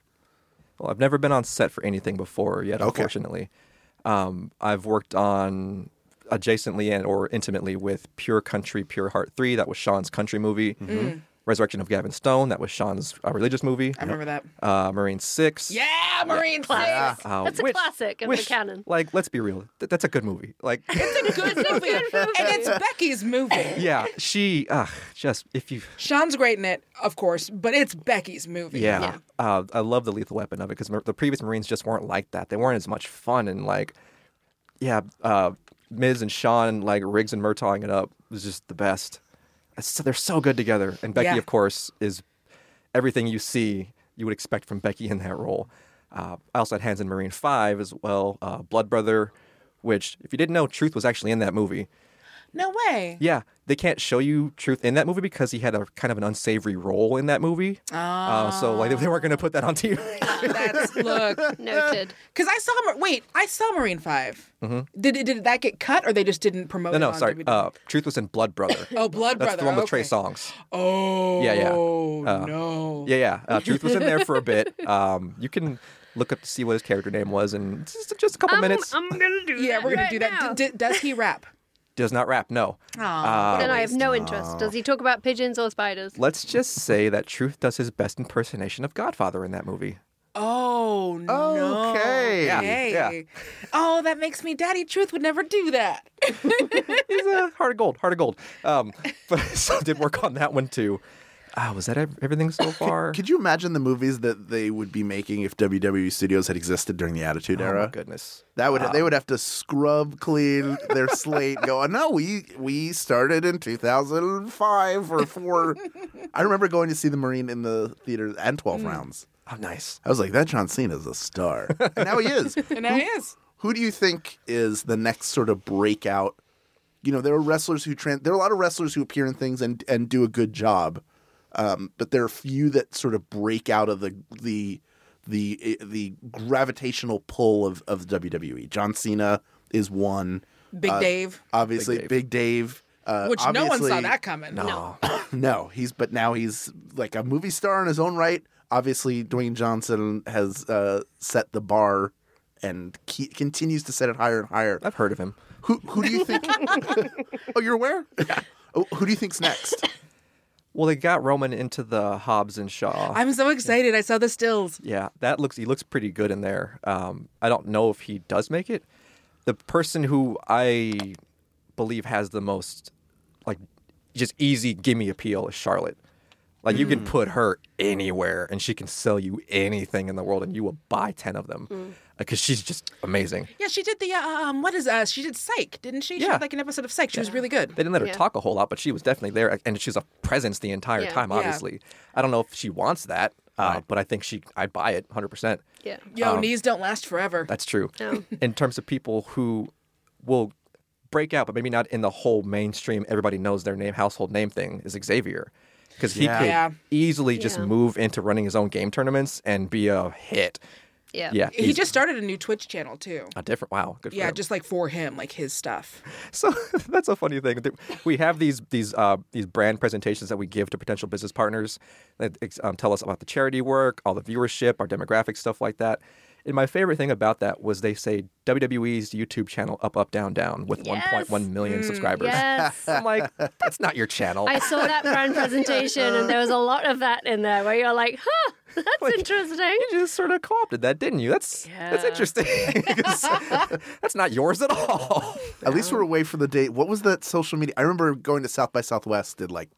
[0.78, 2.88] Well, I've never been on set for anything before yet, Okay.
[2.88, 3.50] unfortunately.
[4.04, 5.90] Um, I've worked on
[6.30, 9.54] adjacently and or intimately with Pure Country, Pure Heart 3.
[9.56, 10.76] That was Shawn's country movie.
[11.44, 12.50] Resurrection of Gavin Stone.
[12.50, 13.94] That was Shawn's uh, religious movie.
[13.98, 14.44] I remember that.
[14.62, 15.70] Uh, Marine 6.
[15.72, 15.84] Yeah,
[16.26, 17.16] Marine Classic.
[17.16, 17.26] Six.
[17.26, 18.84] Uh, That's a which- classic of which, the canon.
[18.86, 19.64] Like, let's be real.
[19.80, 20.54] Th- that's a good movie.
[20.62, 21.90] Like, It's a good movie.
[21.90, 23.56] and it's Becky's movie.
[23.78, 28.46] yeah, she, uh, just, if you, Shawn's great in it, of course, but it's Becky's
[28.46, 28.78] movie.
[28.80, 29.16] Yeah, Yeah.
[29.38, 32.30] Uh, I love the lethal weapon of it because the previous Marines just weren't like
[32.30, 32.50] that.
[32.50, 33.94] They weren't as much fun and like,
[34.78, 35.52] yeah, uh,
[35.90, 39.20] Miz and Sean like Riggs and Murtaughing it up was just the best.
[39.80, 41.36] So- they're so good together, and Becky, Yeah.
[41.36, 42.22] of course, is
[42.94, 45.68] everything you see you would expect from Becky in that role.
[46.10, 49.32] Uh, I also had hands in Marine Five as well, uh, Blood Brother,
[49.80, 51.88] which if you didn't know, Truth was actually in that movie.
[52.54, 53.16] No way.
[53.20, 56.18] Yeah, they can't show you Truth in that movie because he had a kind of
[56.18, 57.80] an unsavory role in that movie.
[57.90, 59.96] Uh, so like they weren't going to put that on TV.
[60.52, 61.58] That's look.
[61.58, 62.14] Noted.
[62.34, 62.72] Because I saw.
[62.96, 64.52] Wait, I saw Marine 5
[64.98, 65.26] Did it?
[65.26, 66.92] Did that get cut, or they just didn't promote?
[66.94, 67.00] Mm-hmm.
[67.00, 67.34] no, it no, on sorry.
[67.36, 67.48] DVD?
[67.66, 68.86] Uh, Truth was in Blood Brother.
[68.96, 69.56] oh, Blood That's Brother.
[69.58, 70.08] the one with Trey okay.
[70.08, 70.52] Songs.
[70.72, 71.70] Oh, Yeah, yeah.
[71.72, 73.04] Uh, no.
[73.08, 73.40] Yeah, yeah.
[73.48, 74.74] Uh, Truth was in there for a bit.
[74.86, 75.78] Um, you can
[76.16, 78.60] look up to see what his character name was, and just, just a couple I'm,
[78.62, 78.94] minutes.
[78.94, 80.56] I'm gonna do Yeah, that we're gonna right do that.
[80.56, 81.46] D- d- does he rap?
[81.94, 82.50] Does not rap.
[82.50, 82.78] No.
[82.98, 83.54] Aw.
[83.54, 84.58] Uh, then I have no interest.
[84.58, 86.18] Does he talk about pigeons or spiders?
[86.18, 89.98] let's just say that Truth does his best impersonation of Godfather in that movie.
[90.34, 91.90] Oh no.
[91.90, 92.46] Okay.
[92.46, 92.92] Yeah, Okay.
[92.92, 93.22] yeah.
[93.74, 94.54] Oh, that makes me.
[94.54, 96.08] Daddy Truth would never do that.
[97.08, 98.36] He's a heart of gold, heart of gold.
[98.64, 98.92] Um,
[99.28, 101.00] but so I did work on that one too.
[101.56, 103.12] Ah, was that everything so far?
[103.12, 106.96] Could you imagine the movies that they would be making if WWE Studios had existed
[106.96, 107.70] during the Attitude era?
[107.70, 107.86] oh Era?
[107.86, 108.44] my goodness.
[108.56, 111.58] That would they would have to scrub clean their slate.
[111.58, 115.76] and Go, no, we we started in 2005 or four.
[116.34, 119.26] I remember going to see the Marine in the theater and 12 rounds.
[119.50, 120.00] Oh, nice.
[120.04, 122.56] I was like, that John Cena's a star, and now he is.
[122.70, 123.36] And now he is.
[123.58, 126.36] Who do you think is the next sort of breakout?
[127.02, 128.22] You know, there are wrestlers who trans.
[128.22, 130.52] There are a lot of wrestlers who appear in things and and do a good
[130.52, 131.02] job,
[131.54, 134.80] um, but there are a few that sort of break out of the the
[135.26, 138.68] the the gravitational pull of of the WWE.
[138.68, 139.40] John Cena
[139.72, 140.44] is one.
[140.78, 142.82] Big Uh, Dave, obviously, Big Big Dave.
[143.06, 144.54] uh, which no one saw that coming.
[144.54, 144.96] No.
[145.32, 148.42] no, he's but now he's like a movie star in his own right.
[148.70, 152.12] Obviously, Dwayne Johnson has uh, set the bar
[152.62, 154.78] and ke- continues to set it higher and higher.
[154.82, 155.34] I've heard of him.
[155.62, 156.44] Who who do you think?
[157.56, 158.06] oh, you're aware?
[158.26, 158.40] Yeah.
[158.74, 159.86] Oh, who do you think's next?
[160.74, 163.12] Well, they got Roman into the Hobbs and Shaw.
[163.14, 163.94] I'm so excited.
[163.94, 164.80] I saw the stills.
[164.82, 166.78] Yeah, that looks he looks pretty good in there.
[166.84, 168.84] Um, I don't know if he does make it.
[169.44, 171.14] The person who I
[171.76, 172.90] believe has the most
[173.46, 173.58] like
[174.14, 175.98] just easy gimme appeal is Charlotte.
[176.62, 176.90] Like you Hmm.
[176.92, 180.62] can put her anywhere and she can sell you anything in the world and you
[180.62, 181.90] will buy 10 of them Hmm.
[182.22, 183.48] Because she's just amazing.
[183.58, 184.62] Yeah, she did the uh, um.
[184.62, 185.04] What is uh?
[185.04, 186.18] She did Psych, didn't she?
[186.18, 186.32] She Yeah.
[186.32, 187.10] had like an episode of Psych.
[187.10, 187.70] She was really good.
[187.70, 188.14] They didn't let her Yeah.
[188.14, 190.70] talk a whole lot, but she was definitely there and she was a presence the
[190.70, 191.10] entire Yeah.
[191.12, 191.36] time Yeah.
[191.38, 191.80] obviously.
[192.14, 195.06] I don't know if she wants that, uh, but I think she I'd buy it
[195.10, 195.60] 100%.
[195.84, 195.96] Yeah.
[196.14, 197.44] Yo, knees don't last forever.
[197.48, 197.90] That's true.
[198.00, 198.24] No.
[198.40, 199.68] In terms of people who
[200.24, 200.52] will
[201.10, 204.48] break out, but maybe not in the whole mainstream, everybody knows their name, household name
[204.48, 205.50] thing, is Xavier.
[205.94, 206.38] Because he Yeah.
[206.38, 206.70] could Yeah.
[206.90, 207.66] easily just Yeah.
[207.66, 210.58] move into running his own game tournaments and be a hit.
[211.12, 211.30] Yeah.
[211.32, 211.50] Yeah.
[211.52, 213.26] he he's just started a new Twitch channel too.
[213.36, 213.70] a different.
[213.72, 213.98] Wow.
[214.00, 214.34] Good for Yeah, him.
[214.34, 216.02] just like for him, like his stuff.
[216.30, 216.52] So
[216.88, 217.58] that's a funny thing.
[218.04, 221.78] We have these these uh, these brand presentations that we give to potential business partners
[222.18, 225.76] that um, tell us about the charity work, all the viewership, our demographic stuff like
[225.78, 226.00] that.
[226.44, 230.32] And my favorite thing about that was they say WWE's YouTube channel up up down
[230.34, 231.28] down with Yes.
[231.28, 232.28] 1.1 million mm, subscribers.
[232.28, 232.82] Yes.
[232.88, 234.46] I'm like, that's not your channel.
[234.48, 237.74] I saw that brand presentation, and there was a lot of that in there where
[237.76, 239.58] you're like, huh, that's interesting.
[239.58, 241.30] you just sort of co-opted that, didn't you?
[241.30, 242.08] That's that's Yeah.
[242.08, 242.44] interesting.
[242.82, 243.22] 'Cause
[244.00, 245.36] that's not yours at all.
[245.64, 246.70] At least we're away from the date.
[246.70, 247.74] What was that social media?
[247.76, 249.68] I remember going to South by Southwest did like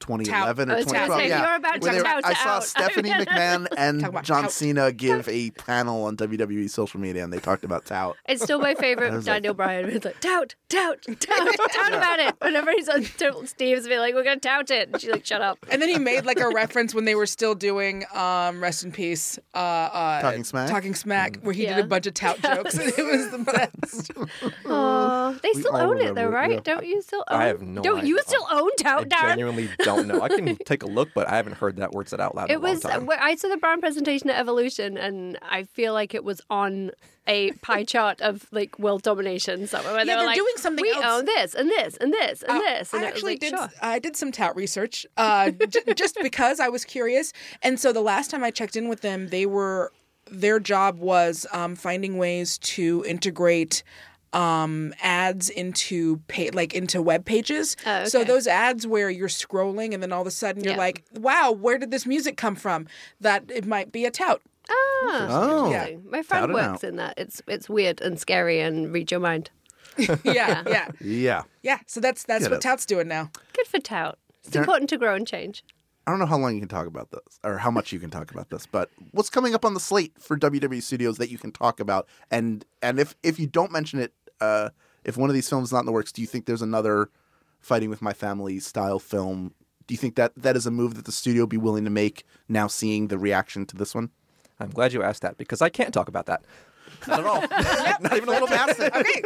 [0.00, 0.74] 2011 Tout.
[0.78, 1.20] Or 2012.
[1.20, 1.46] say, yeah.
[1.46, 2.64] you're about to they were- tout I saw out.
[2.64, 4.52] Stephanie McMahon and John tout.
[4.52, 8.16] Cena give a panel on WWE social media, and they talked about tout.
[8.28, 9.88] It's still my favorite was like- Daniel Bryan.
[9.90, 12.34] It's like, tout, tout, tout, tout about it.
[12.40, 13.04] Whenever he's on
[13.46, 14.88] Steve's be like, we're going to tout it.
[14.90, 15.58] And she's like, shut up.
[15.70, 18.92] And then he made like a reference when they were still doing um rest in
[18.92, 20.70] peace uh, uh Talking Smack?
[20.70, 21.76] Talking Smack where he Yeah.
[21.76, 24.10] did a bunch of tout jokes and it was the best.
[24.66, 26.52] Aw, they still own it though, right?
[26.52, 26.60] yeah.
[26.62, 29.28] Don't you still own I have no Don't you still own tout, Daron?
[29.28, 30.20] genuinely don't know.
[30.22, 32.50] I can take a look, but I haven't heard that word said out loud.
[32.50, 32.80] in It a long was.
[32.82, 33.08] time.
[33.10, 36.90] I saw the brand presentation at Evolution, and I feel like it was on
[37.26, 39.92] a pie chart of like world domination somewhere.
[39.94, 42.12] Where Yeah, they were they're like, doing something We else." own this and this and
[42.12, 42.92] this and Uh, this.
[42.94, 43.50] And I actually like, did.
[43.50, 43.68] sure.
[43.82, 47.32] I did some tout research, uh, j- just because I was curious.
[47.62, 49.92] And so the last time I checked in with them, they were
[50.30, 53.82] their job was um, finding ways to integrate
[54.32, 59.94] um ads into pay like into web pages Oh, so those ads where you're scrolling
[59.94, 60.78] and then all of a sudden you're Yeah.
[60.78, 62.86] like wow where did this music come from
[63.20, 65.70] that it might be a tout Ah, Oh.
[65.70, 65.96] Yeah.
[66.10, 66.88] my friend Tout works out.
[66.88, 67.14] in that.
[67.16, 69.50] It's it's weird and scary and read your mind.
[70.24, 71.42] yeah yeah Yeah.
[71.62, 72.62] yeah so that's that's Get what it.
[72.62, 74.18] tout's doing now Good for tout.
[74.44, 75.64] It's Daron- important to grow and change.
[76.06, 78.08] I don't know how long you can talk about this or how much you can
[78.08, 81.36] talk about this, but what's coming up on the slate for WWE Studios that you
[81.36, 82.08] can talk about?
[82.30, 84.70] And and if if you don't mention it, uh,
[85.04, 87.10] if one of these films is not in the works, do you think there's another
[87.60, 89.52] Fighting with My Family style film?
[89.86, 91.90] Do you think that that is a move that the studio would be willing to
[91.90, 94.10] make now, seeing the reaction to this one?
[94.60, 96.42] I'm glad you asked that because I can't talk about that.
[97.06, 97.40] Not at all.
[98.00, 98.80] Not even a little bit.
[98.80, 99.22] Okay.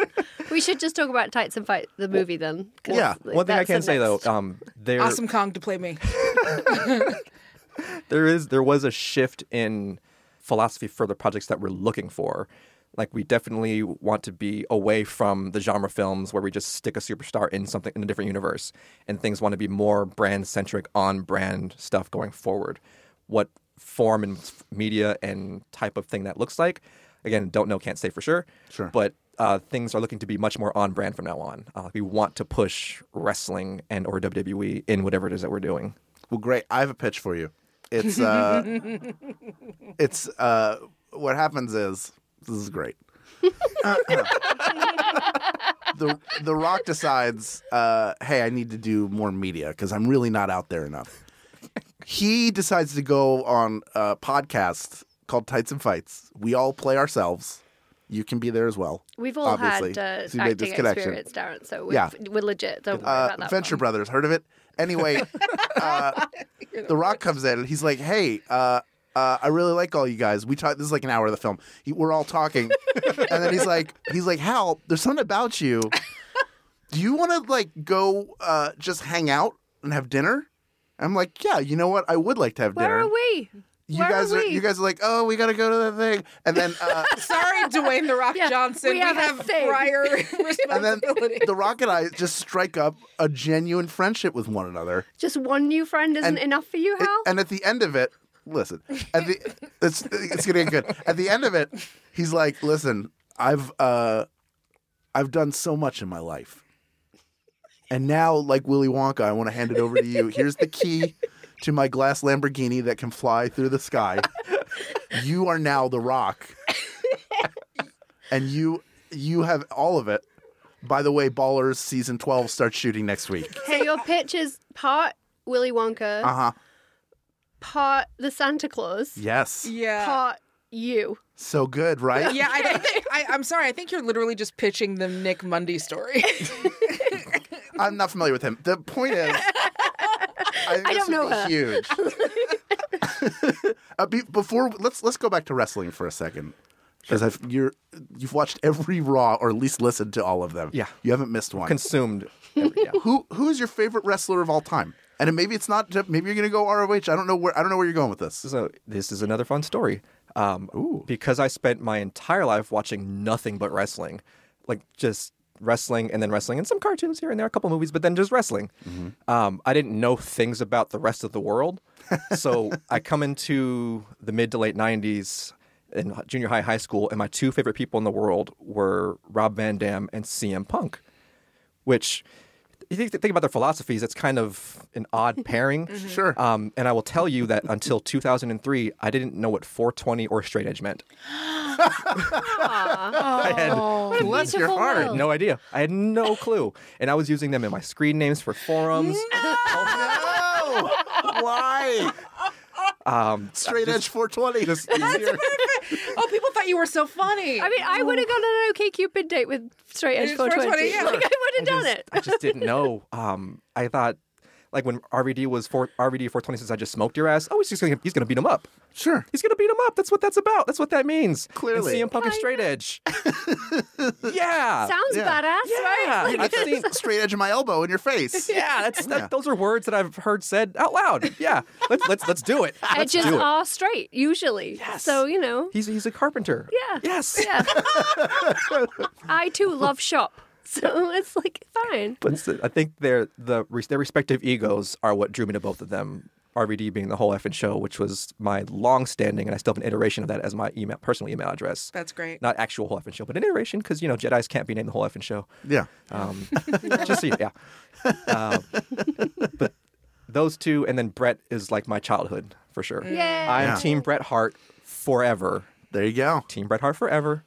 [0.50, 2.70] We should just talk about Tights and Fight, the movie, then.
[2.86, 3.14] Yeah.
[3.22, 5.98] One thing I can say though, um, there Awesome Kong to play me.
[8.08, 9.98] there is there was a shift in
[10.38, 12.48] philosophy for the projects that we're looking for.
[12.96, 16.96] Like we definitely want to be away from the genre films where we just stick
[16.96, 18.72] a superstar in something in a different universe,
[19.08, 22.80] and things want to be more brand centric, on brand stuff going forward.
[23.26, 26.82] What form and media and type of thing that looks like,
[27.24, 28.46] again, don't know, can't say for sure.
[28.70, 28.88] Sure.
[28.92, 31.64] But uh, things are looking to be much more on brand from now on.
[31.74, 35.60] Uh, we want to push wrestling and or WWE in whatever it is that we're
[35.60, 35.94] doing.
[36.30, 36.64] Well, great.
[36.70, 37.50] I have a pitch for you.
[37.90, 38.62] It's uh,
[39.98, 40.78] it's uh,
[41.10, 42.12] what happens is
[42.46, 42.96] this is great.
[45.98, 50.30] the The Rock decides, uh, hey, I need to do more media because I'm really
[50.30, 51.24] not out there enough.
[52.04, 56.30] He decides to go on a podcast called Tights and Fights.
[56.38, 57.60] We all play ourselves.
[58.08, 59.04] You can be there as well.
[59.16, 59.90] We've all obviously.
[59.90, 62.10] had uh, So you made this acting experience, Daron, so we're, Yeah.
[62.28, 62.82] we're legit.
[62.82, 63.50] Don't worry uh, about that.
[63.50, 63.78] Venture one.
[63.78, 64.08] Brothers.
[64.10, 64.44] Heard of it?
[64.78, 65.22] Anyway,
[65.80, 66.26] uh,
[66.88, 68.80] The Rock comes in and he's like, "Hey, uh,
[69.14, 70.44] uh, I really like all you guys.
[70.46, 70.76] We talk.
[70.78, 71.58] This is like an hour of the film.
[71.84, 72.70] He, we're all talking,
[73.06, 75.80] and then he's like, he's like, Hal, there's something about you.
[76.90, 80.46] Do you want to like go uh, just hang out and have dinner?
[80.98, 81.58] I'm like, yeah.
[81.58, 82.04] You know what?
[82.08, 83.08] I would like to have Where dinner.
[83.08, 83.50] are we?
[83.88, 84.48] You Where guys are are, we?
[84.50, 86.74] you guys are like, oh, we got to go to the thing, and then.
[86.80, 88.90] Uh, Sorry, Dwayne the Rock Yeah, Johnson.
[88.90, 89.66] we We have have, a thing.
[89.68, 90.04] prior
[90.70, 91.38] and then responsibility.
[91.44, 95.04] The Rock and I just strike up a genuine friendship with one another.
[95.18, 97.22] Just one new friend isn't And- enough for you, It- Hal?
[97.26, 98.12] and at the end of it,
[98.46, 98.82] listen,
[99.14, 100.96] at the it's it's gonna get good.
[101.06, 101.70] At the end of it,
[102.12, 104.26] he's like, "Listen, I've uh,
[105.14, 106.62] I've done so much in my life,
[107.90, 110.28] and now, like Willy Wonka, I want to hand it over to you.
[110.28, 111.14] Here's the key
[111.62, 114.20] to my glass Lamborghini that can fly through the sky.
[115.22, 116.54] You are now the Rock,
[118.30, 120.24] and you you have all of it."
[120.84, 123.56] By the way, Ballers season twelve starts shooting next week.
[123.66, 125.12] so your pitch is part
[125.46, 126.52] Willy Wonka, Uh huh.
[127.62, 129.66] Part the Santa Claus, Yes.
[129.68, 130.04] yeah.
[130.04, 130.36] part
[130.70, 131.18] you.
[131.36, 132.34] So good, right?
[132.34, 133.66] Yeah, I think I, I'm sorry.
[133.66, 136.22] I think you're literally just pitching the Nick Mundy story.
[137.78, 138.58] I'm not familiar with him.
[138.64, 141.88] The point is, I, think I this don't know would be Huge.
[143.98, 146.52] uh, be, before let's let's go back to wrestling for a second
[147.02, 147.72] because I've you're
[148.16, 150.70] you've watched every Raw or at least listened to all of them.
[150.72, 150.86] Yeah.
[151.02, 151.68] you haven't missed one.
[151.68, 152.28] Consumed.
[152.56, 152.90] every- yeah.
[153.02, 154.94] who who is your favorite wrestler of all time?
[155.28, 155.94] And maybe it's not.
[156.08, 156.94] Maybe you're going to go ROH.
[156.94, 157.56] I don't know where.
[157.56, 158.34] I don't know where you're going with this.
[158.34, 160.02] So this is another fun story.
[160.36, 160.68] Um,
[161.06, 164.20] Because I spent my entire life watching nothing but wrestling,
[164.66, 167.92] like just wrestling and then wrestling and some cartoons here and there, a couple movies,
[167.92, 168.70] but then just wrestling.
[169.28, 171.80] Um, I didn't know things about the rest of the world,
[172.34, 175.52] so I come into the mid to late '90s
[175.94, 179.54] in junior high, high school, and my two favorite people in the world were Rob
[179.56, 181.00] Van Dam and CM Punk,
[181.84, 182.24] which.
[182.92, 185.88] You think, think about their philosophies, it's kind of an odd pairing.
[186.08, 186.34] Sure.
[186.40, 190.42] Um, and I will tell you that until 2003, I didn't know what 420 or
[190.42, 191.02] straight edge meant.
[192.34, 194.98] I had What a Bless your heart.
[195.06, 195.16] world.
[195.16, 195.58] no idea.
[195.72, 196.74] I had no clue.
[197.00, 199.16] And I was using them in my screen names for forums.
[199.32, 199.40] no,
[201.40, 202.12] why?
[203.06, 204.66] Um, Straight just- edge 420.
[204.66, 205.38] just easier.
[206.16, 207.60] oh, people thought you were so funny.
[207.60, 210.90] I mean, I would have gone on an OK Cupid date with straight edge 420.
[210.90, 211.02] 420, yeah.
[211.04, 212.08] Like, I would have done just- it.
[212.12, 213.02] I just didn't know.
[213.12, 214.16] Um, I thought,
[214.72, 217.68] like when RVD was for RVD 420 says, "I just smoked your ass." Oh, he's
[217.68, 218.68] just gonna he's gonna beat him up.
[218.94, 219.24] Sure.
[219.32, 219.96] He's gonna beat him up.
[219.96, 220.66] That's what that's about.
[220.66, 221.48] That's what that means.
[221.54, 222.00] Clearly.
[222.00, 223.00] and CM Punk is straight edge.
[224.34, 224.86] yeah.
[224.86, 225.28] Sounds Yeah.
[225.42, 226.04] badass, right?
[226.04, 226.22] Yeah.
[226.24, 226.82] Like, I've seen.
[226.92, 228.48] Straight edge of my elbow in your face.
[228.52, 229.18] Yeah, that's Yeah.
[229.18, 231.34] that, those are words that I've heard said out loud.
[231.38, 232.76] Yeah, let's let's let's do it.
[232.82, 233.40] Let's edges do it.
[233.40, 234.76] are straight usually.
[234.76, 235.02] Yes.
[235.02, 235.70] So you know.
[235.72, 236.68] He's he's a carpenter.
[236.72, 236.98] Yeah.
[237.02, 237.42] Yes.
[237.44, 237.64] Yeah.
[239.28, 240.40] I too love shop,
[240.80, 242.16] so it's like fine.
[242.20, 245.80] But it's- I think their the their respective egos are what drew me to both
[245.82, 246.30] of them.
[246.54, 249.82] RVD being the whole effing show, which was my long standing, and I still have
[249.82, 251.90] an iteration of that as my email personal email address.
[251.94, 252.42] That's great.
[252.42, 254.88] Not actual whole effing show, but an iteration because you know Jedi's can't be named
[254.88, 255.46] the whole effing show.
[255.66, 255.86] Yeah.
[256.10, 256.46] Um,
[257.06, 257.52] just so you, yeah.
[258.26, 258.62] Um,
[259.56, 259.72] but
[260.28, 263.02] those two, and then Bret is like my childhood for sure.
[263.06, 263.46] Yeah.
[263.48, 263.74] I'm Yeah.
[263.76, 265.64] Team Bret Hart forever.
[265.90, 266.42] There you go.
[266.48, 267.44] Team Bret Hart forever.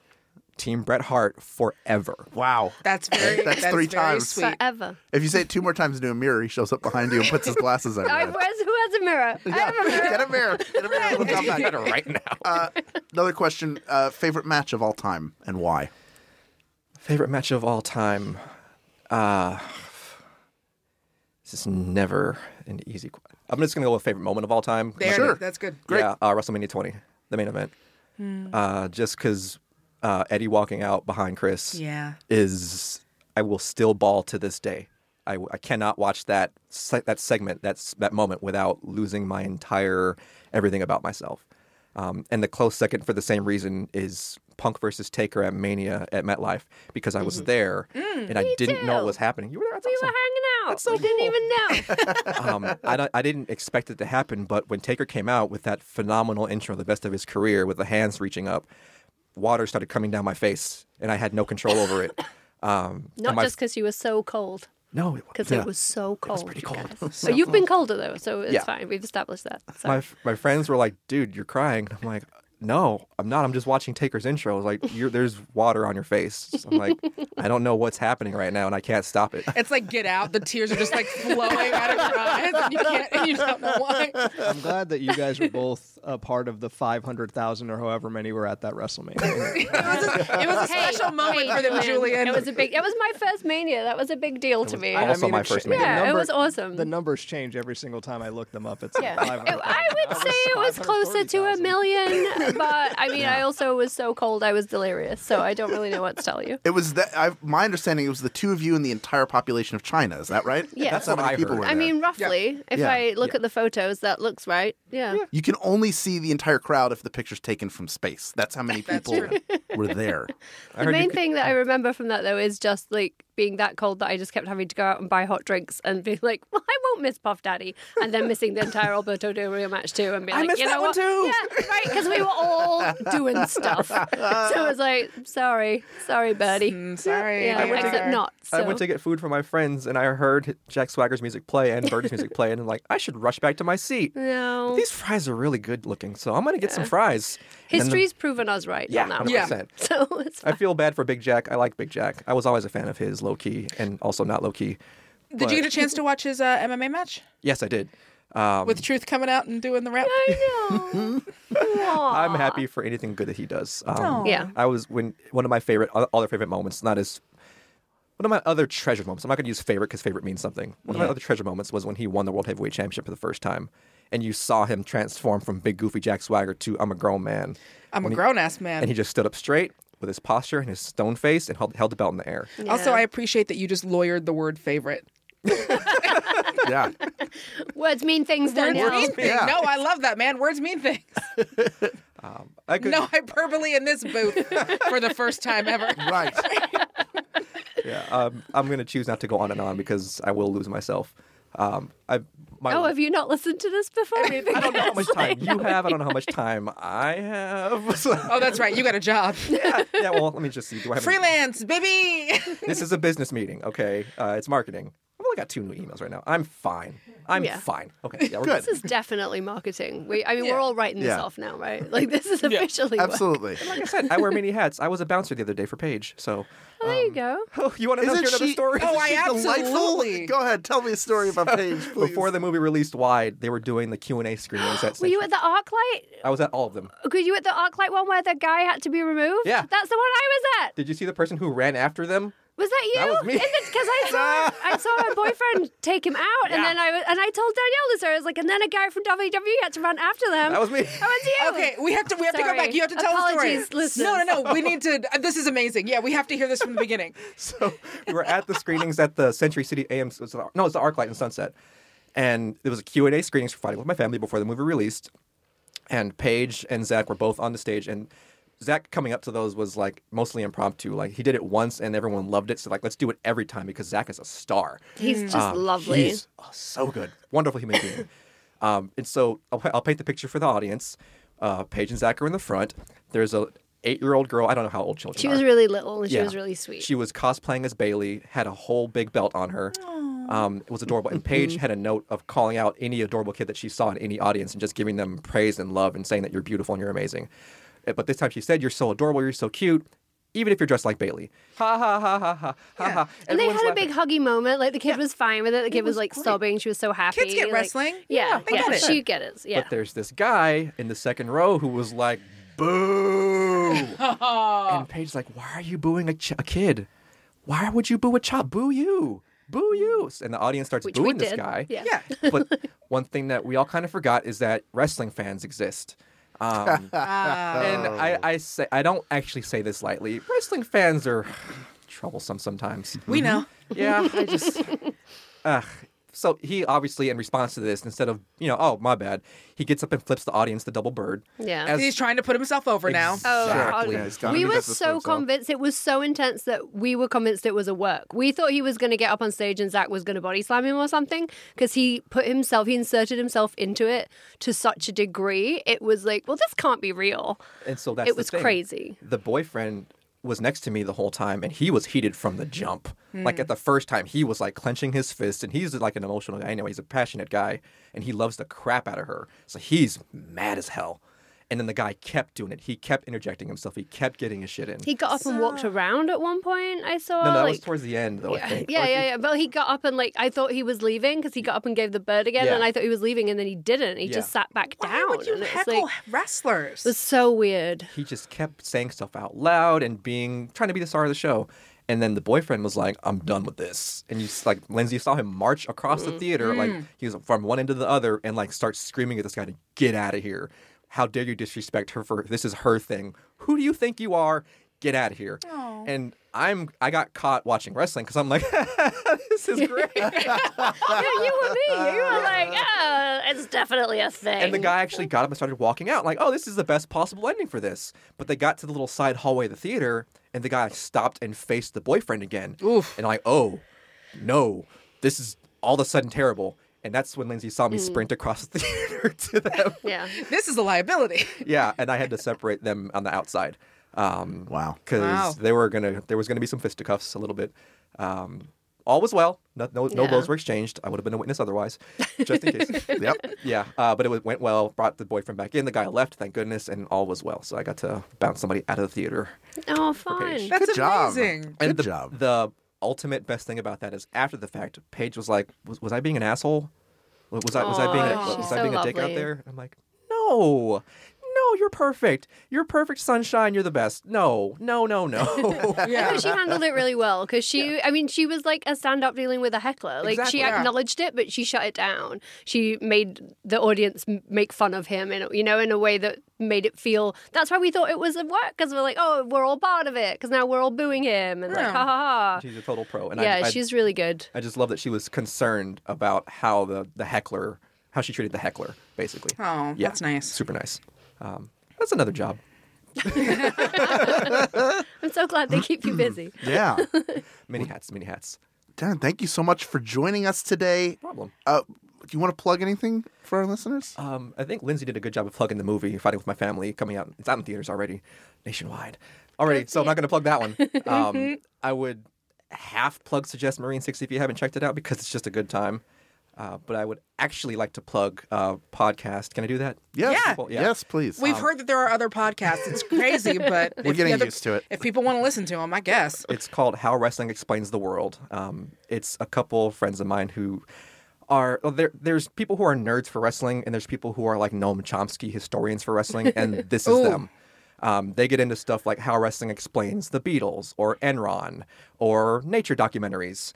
[0.58, 2.28] Team Bret Hart forever.
[2.34, 2.72] Wow.
[2.84, 3.44] That's very.
[3.44, 4.30] That's that's, three very times.
[4.30, 4.56] Sweet.
[4.58, 4.98] Forever.
[5.12, 7.20] If you say it two more times into a mirror, he shows up behind you
[7.22, 8.06] and puts his glasses on.
[8.10, 8.36] I, your head.
[8.36, 9.40] where's, who has a mirror?
[9.46, 10.02] I have a mirror.
[10.10, 10.58] Get a mirror.
[10.58, 11.18] Get a mirror.
[11.18, 11.74] We'll come back.
[11.74, 12.38] right now.
[12.46, 12.70] Uh,
[13.12, 15.90] another question: uh, Favorite match of all time and why?
[17.00, 18.38] Favorite match of all time.
[19.10, 19.60] Uh,
[21.44, 23.10] this is never an easy.
[23.10, 24.94] qu- I'm just gonna go with favorite moment of all time.
[24.98, 25.36] There, Sure.
[25.36, 25.76] that's good.
[25.86, 26.00] Great.
[26.00, 26.94] Yeah, uh, WrestleMania 20,
[27.30, 27.72] the main event.
[28.54, 29.60] Uh, just because
[30.06, 32.14] uh, Eddie walking out behind Chris Yeah.
[32.30, 33.02] is
[33.36, 34.88] I will still bawl to this day.
[35.28, 36.52] I, I cannot watch that
[37.06, 40.16] that segment that's that moment without losing my entire
[40.54, 41.46] everything about myself.
[41.98, 46.06] Um, and the close second for the same reason is Punk versus Taker at Mania
[46.12, 48.98] at MetLife because I was there and I didn't know too.
[48.98, 49.50] what was happening.
[49.52, 49.80] You were there.
[49.82, 50.08] That's We awesome.
[50.10, 50.70] were hanging out.
[50.70, 52.42] That's so we didn't even know.
[52.56, 55.82] um, I, I didn't expect it to happen, but when Taker came out with that
[55.82, 58.66] phenomenal intro, the best of his career, with the hands reaching up,
[59.36, 62.20] water started coming down my face, and I had no control over it.
[62.64, 64.68] Um, Not my- just because you were so cold.
[64.92, 65.60] no, it- Because yeah.
[65.60, 66.40] it was so cold.
[66.40, 66.96] It was pretty cold.
[67.24, 68.64] But you've been colder though, so it's Yeah.
[68.64, 68.88] fine.
[68.90, 69.62] We've established that.
[69.78, 69.88] So.
[69.88, 72.24] my my friends were like, "Dude, you're crying." I'm like,
[72.62, 73.46] "No, I'm not.
[73.46, 76.78] I'm just watching Taker's intro." I was like, you're, "There's water on your face." I'm
[76.78, 76.98] like,
[77.38, 80.06] "I don't know what's happening right now, and I can't stop it." It's like Get
[80.06, 80.32] Out.
[80.32, 83.38] The tears are just like flowing out of your eyes, and you can't, and you
[83.38, 84.12] don't know why.
[84.40, 88.32] I'm glad that you guys were both a part of the 500,000 or however many
[88.32, 89.16] were at that WrestleMania.
[89.66, 92.28] It was a, it was a Hey, special moment hey, for them, Julian.
[92.28, 92.74] It was a big.
[92.74, 93.84] It was my first mania.
[93.84, 94.96] That was a big deal to me.
[94.96, 95.80] I Also my it first Mania.
[95.86, 96.76] the Yeah, it was awesome.
[96.76, 98.84] The numbers change every single time I look them up.
[98.84, 99.62] It's Yeah, like It- 500,000.
[99.64, 103.92] I would say it was closer to a million, but I mean, I also was
[103.94, 106.58] so cold, I was delirious, so I don't really know what to tell you.
[106.64, 107.16] It was that.
[107.18, 110.18] I, my understanding it was the two of you and the entire population of China.
[110.20, 110.66] Is that right?
[110.74, 110.92] Yeah.
[110.92, 111.60] that's how That's what many I people heard.
[111.62, 111.78] were I there.
[111.78, 113.36] mean, roughly, if Yeah, I look yeah.
[113.38, 114.76] at the photos, that looks right.
[114.92, 115.18] Yeah.
[115.32, 118.32] you can only see the entire crowd if the picture's taken from space.
[118.36, 119.20] That's how many people
[119.76, 120.28] were there.
[120.76, 122.92] I The heard you main could- thing that I remember from that though is just
[122.92, 125.46] like being that cold that I just kept having to go out and buy hot
[125.46, 128.92] drinks and be like, well, I won't miss Puff Daddy, and then missing the entire
[128.94, 130.96] Alberto Del Rio match too, and be I like, missed you that know one what?
[130.96, 131.02] too.
[131.62, 133.88] Yeah, right, because we were all doing stuff.
[133.88, 136.72] So I was like, sorry, sorry, Birdie.
[136.72, 137.46] Mm, sorry.
[137.46, 138.12] Yeah, here we except are.
[138.12, 138.34] not.
[138.54, 141.72] I went to get food for my friends, and I heard Jack Swagger's music play
[141.72, 144.16] and Birdie's music play, and I'm like, I should rush back to my seat.
[144.16, 144.76] no.
[144.76, 147.38] These fries are really good looking, so I'm gonna get some fries.
[147.72, 149.22] And then- History's proven us right yeah, on that.
[149.50, 149.50] 100%.
[149.52, 149.68] one.
[149.78, 151.52] So it's I feel bad for Big Jack.
[151.52, 152.24] I like Big Jack.
[152.28, 154.78] I was always a fan of his, low key, and also not low key.
[155.36, 157.90] Did you get a chance to watch his uh, MMA match Yes, I did.
[158.34, 160.08] Um, with Truth coming out and doing the rap?
[160.10, 161.22] I know.
[162.14, 163.84] I'm happy for anything good that he does.
[163.86, 164.50] Um, Yeah.
[164.56, 167.22] I was when one of my favorite other favorite moments, not as
[168.18, 169.24] one of my other treasure moments.
[169.26, 170.76] I'm not going to use favorite because favorite means something.
[170.84, 173.12] One of my other treasure moments was when he won the World Heavyweight Championship for
[173.12, 173.70] the first time,
[174.12, 177.56] and you saw him transform from big goofy Jack Swagger to I'm a grown man,
[177.94, 178.82] I'm a When he- grown ass man.
[178.84, 181.76] and he just stood up straight with his posture and his stone face and held,
[181.76, 182.48] held the belt in the air.
[182.70, 185.08] Also, I appreciate that you just lawyered the word favorite.
[186.68, 186.92] Yeah,
[187.76, 188.90] Words mean things, Words Danielle.
[188.90, 189.28] mean things.
[189.28, 189.46] Yeah.
[189.46, 190.40] No, I love that, man.
[190.40, 191.04] Words mean things.
[192.68, 194.34] I could, No hyperbole in this booth
[194.90, 195.88] for the first time ever.
[196.10, 196.34] right.
[197.86, 200.52] yeah, um, I'm going to choose not to go on and on because I will
[200.52, 201.14] lose myself.
[201.58, 202.22] Um, I,
[202.66, 204.26] my, Oh, have you not listened to this before?
[204.26, 205.86] I don't know how much time you have.
[205.86, 207.98] I don't know how much time I have.
[208.06, 208.76] So- Oh, that's right.
[208.76, 209.36] You got a job.
[209.50, 210.10] yeah, yeah.
[210.10, 210.82] Well, let me just see.
[210.82, 212.40] Do I have any- Freelance, baby.
[212.68, 213.64] This is a business meeting.
[213.64, 214.92] Okay, uh, it's marketing.
[215.26, 216.24] I've only got two new emails right now.
[216.28, 217.00] I'm fine.
[217.28, 217.58] I'm Yeah.
[217.58, 217.92] fine.
[218.04, 218.58] Okay, yeah, we're Good.
[218.64, 220.08] This is definitely marketing.
[220.08, 220.52] We, I mean, Yeah.
[220.54, 221.22] we're all writing this Yeah.
[221.24, 221.90] off now, right?
[221.96, 222.98] Like this is officially.
[223.00, 223.10] work.
[223.10, 223.58] Absolutely.
[223.68, 224.80] Like I said, I wear many hats.
[224.80, 226.14] I was a bouncer the other day for Paige.
[226.18, 226.46] So,
[226.82, 227.40] Oh, there you um, go.
[227.58, 228.52] oh, you want to know Isn't hear another she?
[228.54, 228.80] story?
[228.84, 229.54] Oh, I She's delightful?
[229.54, 230.64] absolutely- Go ahead.
[230.64, 232.10] Tell me a story about Paige, please.
[232.10, 234.84] Before the movie released wide, they were doing the Q and A screenings.
[234.84, 236.02] At Were you Century- at the ArcLight?
[236.26, 236.92] I was at all of them.
[237.12, 239.42] Were you at the ArcLight one where the guy had to be removed?
[239.46, 239.62] Yeah.
[239.68, 240.76] That's the one I was at.
[240.76, 242.34] Did you see the person who ran after them?
[242.58, 242.94] Was that you?
[243.02, 243.34] That was me.
[243.34, 247.20] Because I saw I saw my boyfriend take him out, and then I was, and
[247.20, 248.04] I told Danielle this.
[248.04, 250.54] I was like, and then a guy from WWE had to run after them.
[250.54, 250.84] That was me.
[250.84, 251.50] That was you.
[251.52, 252.16] Okay, we have to.
[252.16, 252.74] We have to go back.
[252.74, 253.84] You have to tell Apologies, the story.
[253.84, 254.06] listeners.
[254.06, 254.54] No, no, no.
[254.54, 255.02] We need to.
[255.14, 255.88] uh, This is amazing.
[255.90, 257.14] Yeah, we have to hear this from the beginning.
[257.36, 257.74] So
[258.08, 260.08] we were at the screenings at the Century City AM.
[260.08, 261.54] it was the- No, it's the ArcLight in Sunset,
[262.16, 264.46] and there was a Q and A screenings for Fighting with My Family before the
[264.46, 265.12] movie released.
[265.90, 268.08] And Paige and Zach were both on the stage, and
[268.64, 270.96] Zach coming up to those was like mostly impromptu.
[270.96, 272.60] Like he did it once, and everyone loved it.
[272.60, 274.80] So like, let's do it every time because Zach is a star.
[274.98, 276.04] He's just Um, lovely.
[276.06, 278.10] He's oh, so good, wonderful human being.
[278.62, 280.98] um, and so I'll, I'll paint the picture for the audience.
[281.42, 282.74] Uh, Paige and Zach are in the front.
[283.12, 283.48] There's a
[283.84, 284.48] eight-year-old girl.
[284.48, 285.44] I don't know how old children She was are.
[285.44, 286.24] was really little and she Yeah.
[286.24, 286.82] was really sweet.
[286.82, 289.74] She was cosplaying as Bayley, had a whole big belt on her.
[290.28, 291.12] Um, it was adorable.
[291.12, 293.98] And Paige had a note of calling out any adorable kid that she saw in
[294.00, 296.82] any audience and just giving them praise and love and saying that you're beautiful and
[296.82, 297.30] you're amazing.
[297.88, 299.86] Uh, But this time she said, You're so adorable, you're so cute,
[300.34, 301.32] even if you're dressed like Bayley.
[301.58, 303.10] Ha ha ha ha ha ha ha.
[303.28, 304.60] and they Everyone's had a big huggy moment.
[304.60, 305.64] Like the kid was fine with it.
[305.64, 306.58] The kid was, like sobbing.
[306.60, 307.22] She was so happy.
[307.22, 307.96] Kids get like- wrestling.
[308.10, 308.82] Yeah, they yeah, get it.
[308.82, 309.42] she get it.
[309.46, 309.62] Yeah.
[309.62, 312.20] But there's this guy in the second row who was like,
[312.58, 313.74] boo.
[314.00, 316.88] and Paige's like, why are you booing a, ch- a kid?
[317.46, 318.50] Why would you boo a child?
[318.50, 319.22] Boo you.
[319.50, 320.10] Boo you.
[320.24, 321.66] And the audience starts Which booing this guy.
[321.70, 321.84] Yeah.
[321.86, 322.30] Yeah.
[322.32, 322.48] but
[322.90, 325.96] one thing that we all kind of forgot is that wrestling fans exist.
[326.42, 330.20] Um, and I, I say I don't actually say this lightly.
[330.30, 331.26] Wrestling fans are
[331.88, 332.98] troublesome sometimes.
[333.08, 333.46] We know.
[333.76, 334.62] Yeah, I just.
[335.46, 335.66] Ugh.
[336.16, 339.22] So he obviously, in response to this, instead of you know, oh my bad,
[339.54, 341.24] he gets up and flips the audience the double bird.
[341.38, 341.66] Yeah.
[341.66, 343.18] As- He's trying to put himself over now.
[343.26, 343.46] Oh,
[343.92, 344.22] Exactly.
[344.22, 344.34] God.
[344.34, 347.74] We were so convinced it was so intense that we were convinced it was a
[347.74, 348.14] work.
[348.14, 350.22] We thought he was going to get up on stage and Zach was going to
[350.22, 354.10] body slam him or something because he put himself, he inserted himself into it
[354.40, 355.62] to such a degree.
[355.66, 357.40] It was like, well, this can't be real.
[357.68, 358.42] And so that's It the was thing.
[358.42, 358.98] crazy.
[359.02, 359.88] The boyfriend
[360.26, 362.90] was next to me the whole time, and he was heated from the jump.
[363.14, 363.54] Like at hmm.
[363.54, 366.50] the first time, he was like clenching his fist, and he's like an emotional guy
[366.50, 366.70] anyway.
[366.70, 367.62] He's a passionate guy,
[367.94, 369.28] and he loves the crap out of her.
[369.46, 371.02] So he's mad as hell.
[371.52, 372.62] And then the guy kept doing it.
[372.62, 373.76] He kept interjecting himself.
[373.76, 374.80] He kept getting his shit in.
[374.84, 376.84] He got up and walked around at one point.
[376.84, 377.24] I saw.
[377.24, 378.34] no, that like, was towards the end, though.
[378.34, 378.72] I yeah, think.
[378.72, 379.18] yeah, Or yeah, he- yeah.
[379.18, 381.68] But he got up and like I thought he was leaving because he got up
[381.68, 382.56] and gave the bird again, Yeah.
[382.56, 383.98] and I thought he was leaving, and then he didn't.
[383.98, 384.14] He Yeah.
[384.14, 385.10] just sat back Why down.
[385.10, 386.84] would you and it was heckle like, wrestlers?
[386.84, 387.88] it was so weird.
[387.96, 391.10] he just kept saying stuff out loud and being trying to be the star of
[391.10, 391.48] the show.
[391.88, 395.14] And then the boyfriend was like, "I'm done with this." And you like Lindsey saw
[395.14, 396.20] him march across the mm.
[396.20, 396.86] theater, like mm.
[396.98, 399.46] he was from one end to the other, and like start screaming at this guy
[399.46, 400.50] to get out of here.
[400.90, 403.16] How dare you disrespect her for this is her thing?
[403.40, 404.44] Who do you think you are?
[404.82, 405.40] Get out of here.
[405.88, 408.44] And I'm I got caught watching wrestling because I'm like,
[409.30, 409.90] this is great.
[409.96, 411.92] yeah, you were me.
[411.92, 414.42] You were like, oh, it's definitely a thing.
[414.42, 416.64] And the guy actually got up and started walking out, like, oh, this is the
[416.64, 417.94] best possible ending for this.
[418.18, 421.20] But they got to the little side hallway of the theater, and the guy stopped
[421.22, 422.58] and faced the boyfriend again.
[422.64, 422.98] Oof.
[422.98, 423.60] And like, oh,
[424.22, 424.66] no,
[425.02, 426.58] this is all of a sudden terrible.
[426.86, 429.74] And that's when Lindsey saw me sprint across the theater to them.
[429.84, 430.08] yeah.
[430.30, 431.24] this is a liability.
[431.46, 433.58] yeah, and I had to separate them on the outside.
[433.96, 434.76] Um, Wow.
[434.86, 435.34] because Wow.
[435.42, 437.52] they were gonna there was gonna be some fisticuffs a little bit.
[437.98, 438.50] Um,
[438.86, 439.40] all was well.
[439.56, 440.80] No, no, no blows were exchanged.
[440.84, 441.80] I would have been a witness otherwise,
[442.24, 442.70] just in case.
[442.88, 443.16] Yep.
[443.44, 444.70] Yeah, uh, but it went well.
[444.70, 445.66] Brought the boyfriend back in.
[445.66, 447.42] The guy left, thank goodness, and all was well.
[447.42, 449.30] So I got to bounce somebody out of the theater.
[449.70, 450.04] Oh, Paige.
[450.04, 450.50] fine.
[450.50, 451.14] That's Good job.
[451.14, 451.42] amazing.
[451.58, 452.20] Good and the, job.
[452.20, 452.52] The
[452.82, 456.00] ultimate best thing about that is after the fact, Paige was like, "Was, was I
[456.00, 456.70] being an asshole?
[457.32, 459.56] Was, I was I being a, was I so being a dick out there?" I'm
[459.56, 459.78] like,
[460.10, 460.84] "No."
[461.54, 462.28] No, you're perfect.
[462.50, 463.54] You're perfect, sunshine.
[463.54, 464.06] You're the best.
[464.06, 465.76] No, no, no, no.
[465.88, 466.10] Yeah.
[466.12, 469.04] thought she handled it really well because she, I mean, she was like a stand
[469.04, 470.02] up dealing with a heckler.
[470.04, 470.32] Like Exactly.
[470.32, 470.58] she Yeah.
[470.58, 472.20] acknowledged it, but she shut it down.
[472.46, 475.98] She made the audience make fun of him, in, a- you know, in a way
[475.98, 477.16] that made it feel.
[477.32, 479.88] That's why we thought it was a work because we're like, oh, we're all part
[479.88, 481.72] of it because now we're all booing him and like, Yeah.
[481.72, 482.40] ha ha ha.
[482.42, 483.10] She's a total pro.
[483.10, 484.28] And Yeah, I, I, she's really good.
[484.34, 487.60] I just love that she was concerned about how the, the heckler,
[487.92, 489.32] how she treated the heckler, basically.
[489.40, 489.88] Oh, Yeah.
[489.90, 490.26] that's nice.
[490.28, 490.80] Super nice.
[491.22, 491.50] Um,
[491.80, 492.38] that's another job.
[493.06, 493.52] I'm
[495.12, 496.32] so glad they keep you busy.
[496.44, 496.78] Yeah.
[497.48, 498.40] Many hats, many hats.
[498.78, 500.98] Dan, thank you so much for joining us today.
[501.02, 501.32] Problem.
[501.46, 503.94] Uh, do you want to plug anything for our listeners?
[503.98, 506.36] Um, I think Lindsey did a good job of plugging the movie Fighting with My
[506.36, 507.12] Family coming out.
[507.18, 508.02] It's out in theaters already,
[508.46, 508.98] nationwide.
[509.40, 510.56] Already, so I'm not going to plug that one.
[510.86, 512.06] Um, I would
[512.52, 515.32] half plug Suggest Marine 60 if you haven't checked it out because it's just a
[515.32, 515.82] good time.
[516.38, 519.34] Uh, but I would actually like to plug a podcast.
[519.34, 519.78] Can I do that?
[519.94, 520.22] Yes.
[520.26, 520.36] Yeah.
[520.38, 520.62] Well, yeah.
[520.64, 521.20] Yes, please.
[521.22, 522.68] We've heard that there are other podcasts.
[522.68, 524.66] It's crazy, but We're getting other- used to it.
[524.70, 526.26] If people want to listen to them, I guess.
[526.28, 528.20] It's called How Wrestling Explains the World.
[528.32, 530.64] Um, it's a couple friends of mine who
[531.30, 531.92] are well, there.
[532.00, 535.32] There's people who are nerds for wrestling, and there's people who are like Noam Chomsky
[535.32, 537.30] historians for wrestling, and this is them.
[537.82, 541.64] Um, they get into stuff like how wrestling explains the Beatles, or Enron,
[541.98, 543.54] or nature documentaries.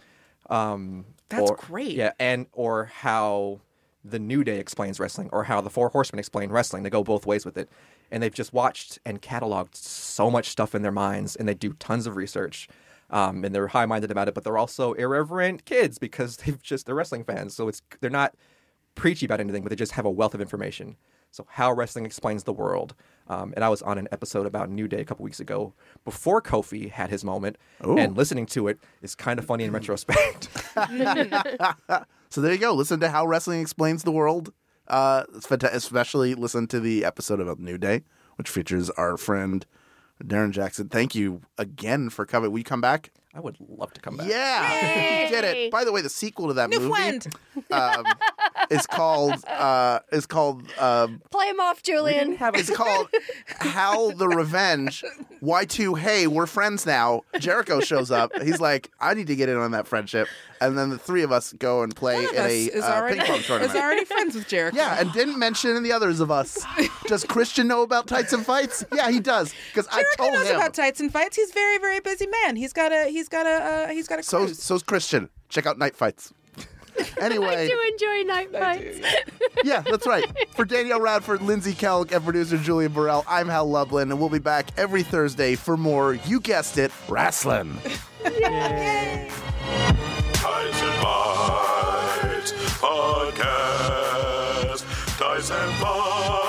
[0.50, 1.92] Um, That's or- great.
[1.94, 3.62] Yeah, and or how
[4.04, 6.84] the New Day explains wrestling, or how the Four Horsemen explain wrestling.
[6.84, 7.70] They go both ways with it,
[8.12, 11.74] and they've just watched and cataloged so much stuff in their minds, and they do
[11.74, 12.68] tons of research.
[13.12, 16.94] Um, and they're high-minded about it, but they're also irreverent kids because they've just they're
[16.96, 17.56] wrestling fans.
[17.56, 18.36] So it's they're not
[18.96, 20.96] preachy about anything, but they just have a wealth of information.
[21.32, 22.96] So how wrestling explains the world.
[23.28, 25.74] Um, and I was on an episode about New Day a couple weeks ago
[26.04, 30.50] before Kofi had his moment, and listening to it is kind of funny in retrospect.
[32.32, 32.74] So there you go.
[32.74, 34.54] Listen to how wrestling explains the world.
[34.88, 38.04] Uh, especially listen to the episode about New Day,
[38.36, 39.66] which features our friend
[40.24, 40.90] Daron Jackson.
[40.90, 42.52] Thank you again for coming.
[42.52, 43.12] Will you come back?
[43.40, 44.28] I would love to come back.
[44.28, 45.72] Yeah, you did it.
[45.72, 47.20] By the way, the sequel to that New movie
[47.72, 48.04] um,
[48.70, 52.38] is called uh, is called um, Play him off, Julian.
[52.38, 53.08] it's called
[53.62, 55.06] Hal the Revenge.
[55.40, 55.96] Y two.
[55.96, 57.22] Hey, we're friends now.
[57.40, 58.32] Jericho shows up.
[58.42, 60.28] He's like, I need to get in on that friendship,
[60.60, 63.28] and then the three of us go and play in a is uh, already ping
[63.28, 63.46] pong tournament.
[63.46, 63.76] is tournament.
[63.86, 64.76] already friends with Jericho.
[64.76, 66.66] Yeah, and didn't mention any others of us.
[67.08, 68.84] Does Christian know about tights and fights?
[68.94, 70.58] Yeah, he does because I told knows him.
[70.58, 71.38] about tights and fights.
[71.38, 72.58] He's very, very busy man.
[72.58, 74.62] He's got a he's got a uh, he's got a so cruise.
[74.62, 75.30] so's Christian.
[75.50, 76.34] Check out Night Fights.
[77.22, 79.00] Anyway, I do enjoy night fights.
[79.64, 80.26] yeah, that's right.
[80.54, 84.38] For Danielle Radford, Lindsey Kelk, and producer Julian Burrell, I'm Hal Lublin, and we'll be
[84.40, 87.78] back every Thursday for more, you guessed it, wrestling.
[88.24, 88.34] Ties
[90.82, 92.52] and Bites
[92.82, 94.84] Podcast.
[95.18, 96.49] Ties and Bites.